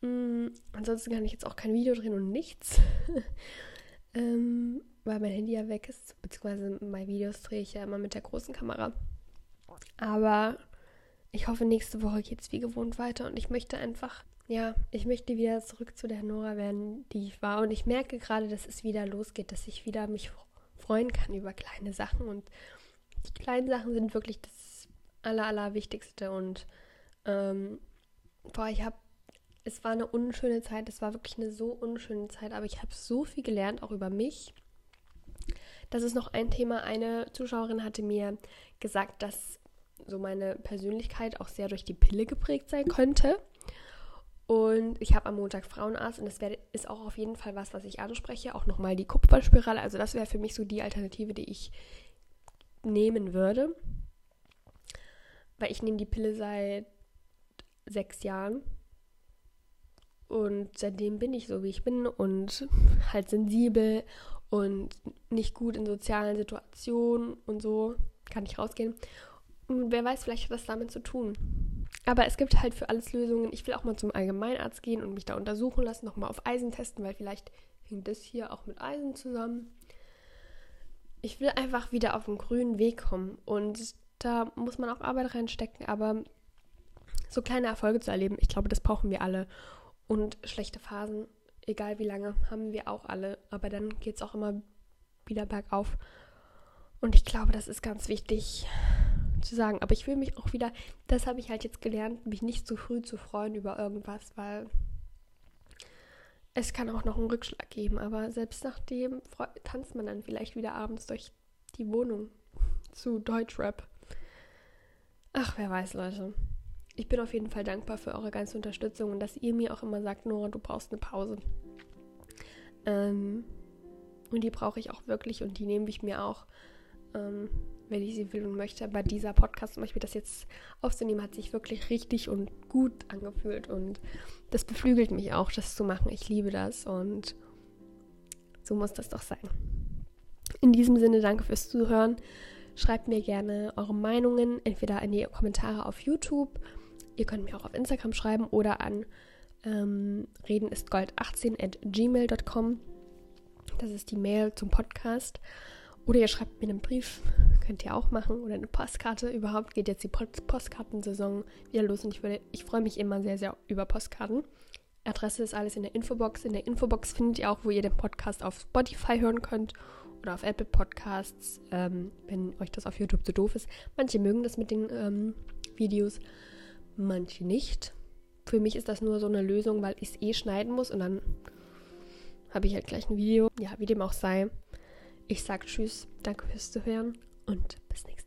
Mhm, 0.01 0.53
ansonsten 0.73 1.11
kann 1.11 1.25
ich 1.25 1.31
jetzt 1.31 1.45
auch 1.45 1.55
kein 1.55 1.73
Video 1.73 1.95
drehen 1.95 2.13
und 2.13 2.31
nichts. 2.31 2.79
ähm, 4.13 4.81
weil 5.03 5.19
mein 5.19 5.31
Handy 5.31 5.53
ja 5.53 5.67
weg 5.67 5.89
ist, 5.89 6.21
beziehungsweise 6.21 6.83
meine 6.83 7.07
Videos 7.07 7.41
drehe 7.41 7.61
ich 7.61 7.73
ja 7.73 7.83
immer 7.83 7.97
mit 7.97 8.13
der 8.13 8.21
großen 8.21 8.53
Kamera. 8.53 8.91
Aber 9.97 10.57
ich 11.31 11.47
hoffe, 11.47 11.65
nächste 11.65 12.01
Woche 12.01 12.21
geht 12.21 12.41
es 12.41 12.51
wie 12.51 12.59
gewohnt 12.59 12.99
weiter 12.99 13.25
und 13.25 13.37
ich 13.37 13.49
möchte 13.49 13.77
einfach, 13.77 14.23
ja, 14.47 14.75
ich 14.91 15.05
möchte 15.05 15.37
wieder 15.37 15.61
zurück 15.61 15.97
zu 15.97 16.07
der 16.07 16.23
Nora 16.23 16.57
werden, 16.57 17.05
die 17.11 17.27
ich 17.27 17.41
war. 17.41 17.61
Und 17.61 17.71
ich 17.71 17.85
merke 17.85 18.17
gerade, 18.17 18.47
dass 18.47 18.65
es 18.65 18.83
wieder 18.83 19.05
losgeht, 19.05 19.51
dass 19.51 19.67
ich 19.67 19.85
wieder 19.85 20.07
mich 20.07 20.31
freuen 20.77 21.11
kann 21.11 21.33
über 21.33 21.53
kleine 21.53 21.93
Sachen. 21.93 22.27
Und 22.27 22.45
die 23.25 23.33
kleinen 23.33 23.67
Sachen 23.67 23.93
sind 23.93 24.13
wirklich 24.13 24.39
das 24.41 24.87
Aller, 25.21 25.45
Allerwichtigste. 25.45 26.31
Und 26.31 26.65
ähm, 27.25 27.79
boah, 28.53 28.67
ich 28.67 28.83
habe 28.83 28.95
es 29.67 29.83
war 29.83 29.91
eine 29.91 30.07
unschöne 30.07 30.61
Zeit, 30.61 30.87
es 30.89 31.01
war 31.01 31.13
wirklich 31.13 31.37
eine 31.37 31.51
so 31.51 31.67
unschöne 31.67 32.29
Zeit, 32.29 32.53
aber 32.53 32.65
ich 32.65 32.77
habe 32.77 32.93
so 32.93 33.25
viel 33.25 33.43
gelernt, 33.43 33.83
auch 33.83 33.91
über 33.91 34.09
mich, 34.09 34.53
das 35.89 36.03
ist 36.03 36.15
noch 36.15 36.33
ein 36.33 36.49
Thema. 36.49 36.83
Eine 36.83 37.27
Zuschauerin 37.31 37.83
hatte 37.83 38.03
mir 38.03 38.37
gesagt, 38.79 39.21
dass 39.21 39.59
so 40.05 40.19
meine 40.19 40.55
Persönlichkeit 40.55 41.39
auch 41.41 41.47
sehr 41.47 41.67
durch 41.67 41.85
die 41.85 41.93
Pille 41.93 42.25
geprägt 42.25 42.69
sein 42.69 42.87
könnte. 42.87 43.39
Und 44.47 45.01
ich 45.01 45.13
habe 45.13 45.25
am 45.25 45.35
Montag 45.35 45.65
Frauenarzt 45.65 46.19
und 46.19 46.25
das 46.25 46.39
wär, 46.39 46.57
ist 46.71 46.89
auch 46.89 47.05
auf 47.05 47.17
jeden 47.17 47.35
Fall 47.35 47.55
was, 47.55 47.73
was 47.73 47.83
ich 47.83 47.99
anspreche. 47.99 48.55
Auch 48.55 48.65
nochmal 48.65 48.95
die 48.95 49.05
Kupferspirale. 49.05 49.81
Also 49.81 49.97
das 49.97 50.13
wäre 50.13 50.25
für 50.25 50.37
mich 50.37 50.55
so 50.55 50.63
die 50.63 50.81
Alternative, 50.81 51.33
die 51.33 51.49
ich 51.49 51.71
nehmen 52.83 53.33
würde. 53.33 53.75
Weil 55.57 55.71
ich 55.71 55.81
nehme 55.81 55.97
die 55.97 56.05
Pille 56.05 56.33
seit 56.33 56.85
sechs 57.85 58.23
Jahren. 58.23 58.61
Und 60.27 60.77
seitdem 60.77 61.19
bin 61.19 61.33
ich 61.33 61.47
so, 61.47 61.63
wie 61.63 61.69
ich 61.69 61.83
bin 61.83 62.05
und 62.05 62.67
halt 63.13 63.29
sensibel 63.29 64.03
und 64.49 64.89
nicht 65.29 65.53
gut 65.53 65.75
in 65.77 65.85
sozialen 65.85 66.37
Situationen 66.37 67.37
und 67.45 67.61
so 67.61 67.95
kann 68.29 68.45
ich 68.45 68.57
rausgehen. 68.57 68.95
Und 69.67 69.91
wer 69.91 70.03
weiß, 70.03 70.23
vielleicht 70.23 70.45
hat 70.45 70.51
das 70.51 70.65
damit 70.65 70.91
zu 70.91 70.99
tun. 70.99 71.33
Aber 72.05 72.25
es 72.25 72.37
gibt 72.37 72.61
halt 72.61 72.73
für 72.73 72.89
alles 72.89 73.11
Lösungen. 73.11 73.51
Ich 73.51 73.67
will 73.67 73.73
auch 73.73 73.83
mal 73.83 73.97
zum 73.97 74.15
Allgemeinarzt 74.15 74.81
gehen 74.81 75.03
und 75.03 75.13
mich 75.13 75.25
da 75.25 75.35
untersuchen 75.35 75.83
lassen, 75.83 76.05
nochmal 76.05 76.29
auf 76.29 76.45
Eisen 76.45 76.71
testen, 76.71 77.03
weil 77.03 77.13
vielleicht 77.13 77.51
hängt 77.89 78.07
das 78.07 78.21
hier 78.21 78.53
auch 78.53 78.65
mit 78.65 78.81
Eisen 78.81 79.15
zusammen. 79.15 79.73
Ich 81.21 81.39
will 81.39 81.49
einfach 81.49 81.91
wieder 81.91 82.15
auf 82.15 82.25
den 82.25 82.37
grünen 82.37 82.77
Weg 82.77 83.03
kommen 83.03 83.37
und 83.45 83.95
da 84.19 84.51
muss 84.55 84.77
man 84.77 84.89
auch 84.89 85.01
Arbeit 85.01 85.35
reinstecken, 85.35 85.85
aber 85.85 86.23
so 87.29 87.41
kleine 87.41 87.67
Erfolge 87.67 87.99
zu 87.99 88.11
erleben, 88.11 88.37
ich 88.39 88.47
glaube, 88.47 88.69
das 88.69 88.79
brauchen 88.79 89.09
wir 89.09 89.21
alle. 89.21 89.47
Und 90.07 90.37
schlechte 90.43 90.79
Phasen, 90.79 91.27
egal 91.65 91.99
wie 91.99 92.05
lange, 92.05 92.35
haben 92.49 92.71
wir 92.71 92.87
auch 92.87 93.05
alle. 93.05 93.37
Aber 93.49 93.69
dann 93.69 93.99
geht 93.99 94.15
es 94.15 94.21
auch 94.21 94.33
immer 94.33 94.61
wieder 95.25 95.45
bergauf. 95.45 95.97
Und 97.01 97.15
ich 97.15 97.25
glaube, 97.25 97.51
das 97.51 97.67
ist 97.67 97.81
ganz 97.81 98.07
wichtig 98.07 98.67
zu 99.41 99.55
sagen. 99.55 99.81
Aber 99.81 99.93
ich 99.93 100.07
will 100.07 100.15
mich 100.15 100.37
auch 100.37 100.53
wieder, 100.53 100.71
das 101.07 101.27
habe 101.27 101.39
ich 101.39 101.49
halt 101.49 101.63
jetzt 101.63 101.81
gelernt, 101.81 102.25
mich 102.25 102.41
nicht 102.41 102.67
zu 102.67 102.75
früh 102.75 103.01
zu 103.01 103.17
freuen 103.17 103.55
über 103.55 103.77
irgendwas, 103.77 104.35
weil 104.35 104.69
es 106.53 106.73
kann 106.73 106.89
auch 106.89 107.03
noch 107.03 107.17
einen 107.17 107.29
Rückschlag 107.29 107.69
geben. 107.69 107.99
Aber 107.99 108.31
selbst 108.31 108.63
nachdem 108.63 109.21
tanzt 109.63 109.93
man 109.95 110.07
dann 110.07 110.23
vielleicht 110.23 110.55
wieder 110.55 110.73
abends 110.73 111.05
durch 111.05 111.31
die 111.77 111.87
Wohnung 111.87 112.29
zu 112.93 113.19
Deutschrap. 113.19 113.87
Ach, 115.33 115.57
wer 115.57 115.69
weiß, 115.69 115.93
Leute 115.93 116.33
ich 116.97 117.07
bin 117.07 117.19
auf 117.19 117.33
jeden 117.33 117.49
Fall 117.49 117.63
dankbar 117.63 117.97
für 117.97 118.13
eure 118.13 118.31
ganze 118.31 118.57
Unterstützung 118.57 119.11
und 119.11 119.19
dass 119.19 119.37
ihr 119.37 119.53
mir 119.53 119.71
auch 119.71 119.83
immer 119.83 120.01
sagt, 120.01 120.25
Nora, 120.25 120.49
du 120.49 120.59
brauchst 120.59 120.91
eine 120.91 120.99
Pause. 120.99 121.37
Ähm, 122.85 123.45
und 124.31 124.43
die 124.43 124.49
brauche 124.49 124.79
ich 124.79 124.89
auch 124.89 125.05
wirklich 125.07 125.43
und 125.43 125.59
die 125.59 125.65
nehme 125.65 125.87
ich 125.89 126.01
mir 126.01 126.23
auch, 126.23 126.47
ähm, 127.13 127.49
wenn 127.87 128.01
ich 128.01 128.15
sie 128.15 128.33
will 128.33 128.45
und 128.47 128.55
möchte. 128.55 128.83
Aber 128.83 129.03
dieser 129.03 129.31
Podcast, 129.33 129.75
zum 129.75 129.81
Beispiel 129.81 129.99
das 129.99 130.15
jetzt 130.15 130.47
aufzunehmen, 130.81 131.21
hat 131.21 131.35
sich 131.35 131.53
wirklich 131.53 131.91
richtig 131.91 132.29
und 132.29 132.49
gut 132.67 133.05
angefühlt 133.09 133.69
und 133.69 134.01
das 134.49 134.65
beflügelt 134.65 135.11
mich 135.11 135.33
auch, 135.33 135.51
das 135.51 135.75
zu 135.75 135.83
machen. 135.83 136.09
Ich 136.09 136.27
liebe 136.27 136.49
das 136.49 136.87
und 136.87 137.35
so 138.63 138.73
muss 138.73 138.93
das 138.93 139.07
doch 139.09 139.21
sein. 139.21 139.37
In 140.61 140.73
diesem 140.73 140.97
Sinne, 140.97 141.21
danke 141.21 141.43
fürs 141.43 141.69
Zuhören. 141.69 142.17
Schreibt 142.75 143.07
mir 143.07 143.21
gerne 143.21 143.71
eure 143.75 143.93
Meinungen, 143.93 144.61
entweder 144.63 145.01
in 145.03 145.11
die 145.11 145.23
Kommentare 145.25 145.85
auf 145.85 145.99
YouTube 145.99 146.59
Ihr 147.17 147.25
könnt 147.25 147.43
mir 147.43 147.57
auch 147.57 147.65
auf 147.65 147.73
Instagram 147.73 148.13
schreiben 148.13 148.45
oder 148.45 148.79
an 148.79 149.05
ähm, 149.63 150.27
redenistgold18 150.47 151.61
at 151.61 151.79
gmail.com. 151.81 152.79
Das 153.79 153.91
ist 153.91 154.11
die 154.11 154.15
Mail 154.15 154.53
zum 154.55 154.69
Podcast. 154.69 155.41
Oder 156.05 156.19
ihr 156.19 156.27
schreibt 156.29 156.61
mir 156.61 156.69
einen 156.69 156.79
Brief, 156.79 157.21
könnt 157.65 157.83
ihr 157.83 157.93
auch 157.93 158.11
machen, 158.11 158.41
oder 158.41 158.53
eine 158.53 158.67
Postkarte. 158.67 159.29
Überhaupt 159.29 159.73
geht 159.73 159.89
jetzt 159.89 160.03
die 160.03 160.07
Postkartensaison 160.07 161.43
wieder 161.71 161.83
los 161.83 162.05
und 162.05 162.13
ich, 162.13 162.41
ich 162.51 162.63
freue 162.63 162.79
mich 162.79 162.97
immer 162.97 163.21
sehr, 163.21 163.37
sehr 163.37 163.57
über 163.67 163.85
Postkarten. 163.85 164.45
Adresse 165.03 165.43
ist 165.43 165.53
alles 165.53 165.75
in 165.75 165.83
der 165.83 165.95
Infobox. 165.95 166.45
In 166.45 166.53
der 166.53 166.65
Infobox 166.65 167.11
findet 167.11 167.39
ihr 167.39 167.51
auch, 167.51 167.59
wo 167.63 167.71
ihr 167.71 167.81
den 167.81 167.97
Podcast 167.97 168.43
auf 168.43 168.59
Spotify 168.59 169.19
hören 169.19 169.41
könnt 169.41 169.73
oder 170.21 170.33
auf 170.35 170.43
Apple 170.43 170.65
Podcasts, 170.65 171.59
ähm, 171.71 172.11
wenn 172.27 172.53
euch 172.61 172.71
das 172.71 172.85
auf 172.85 172.99
YouTube 172.99 173.25
zu 173.25 173.33
doof 173.33 173.55
ist. 173.55 173.67
Manche 173.97 174.19
mögen 174.19 174.43
das 174.43 174.57
mit 174.57 174.71
den 174.71 174.87
ähm, 174.91 175.33
Videos 175.75 176.19
manche 176.97 177.45
nicht. 177.45 177.93
Für 178.45 178.59
mich 178.59 178.75
ist 178.75 178.87
das 178.87 179.01
nur 179.01 179.19
so 179.19 179.27
eine 179.27 179.41
Lösung, 179.41 179.81
weil 179.81 179.95
ich 179.99 180.09
es 180.09 180.21
eh 180.21 180.33
schneiden 180.33 180.71
muss 180.71 180.91
und 180.91 180.99
dann 180.99 181.21
habe 182.49 182.67
ich 182.67 182.73
halt 182.73 182.87
gleich 182.87 183.09
ein 183.09 183.17
Video. 183.17 183.49
Ja, 183.59 183.71
wie 183.77 183.85
dem 183.85 184.01
auch 184.01 184.13
sei. 184.13 184.49
Ich 185.27 185.43
sage 185.43 185.65
Tschüss, 185.65 186.07
danke 186.23 186.47
fürs 186.47 186.71
Zuhören 186.71 187.17
und 187.45 187.77
bis 187.89 188.05
nächste 188.05 188.26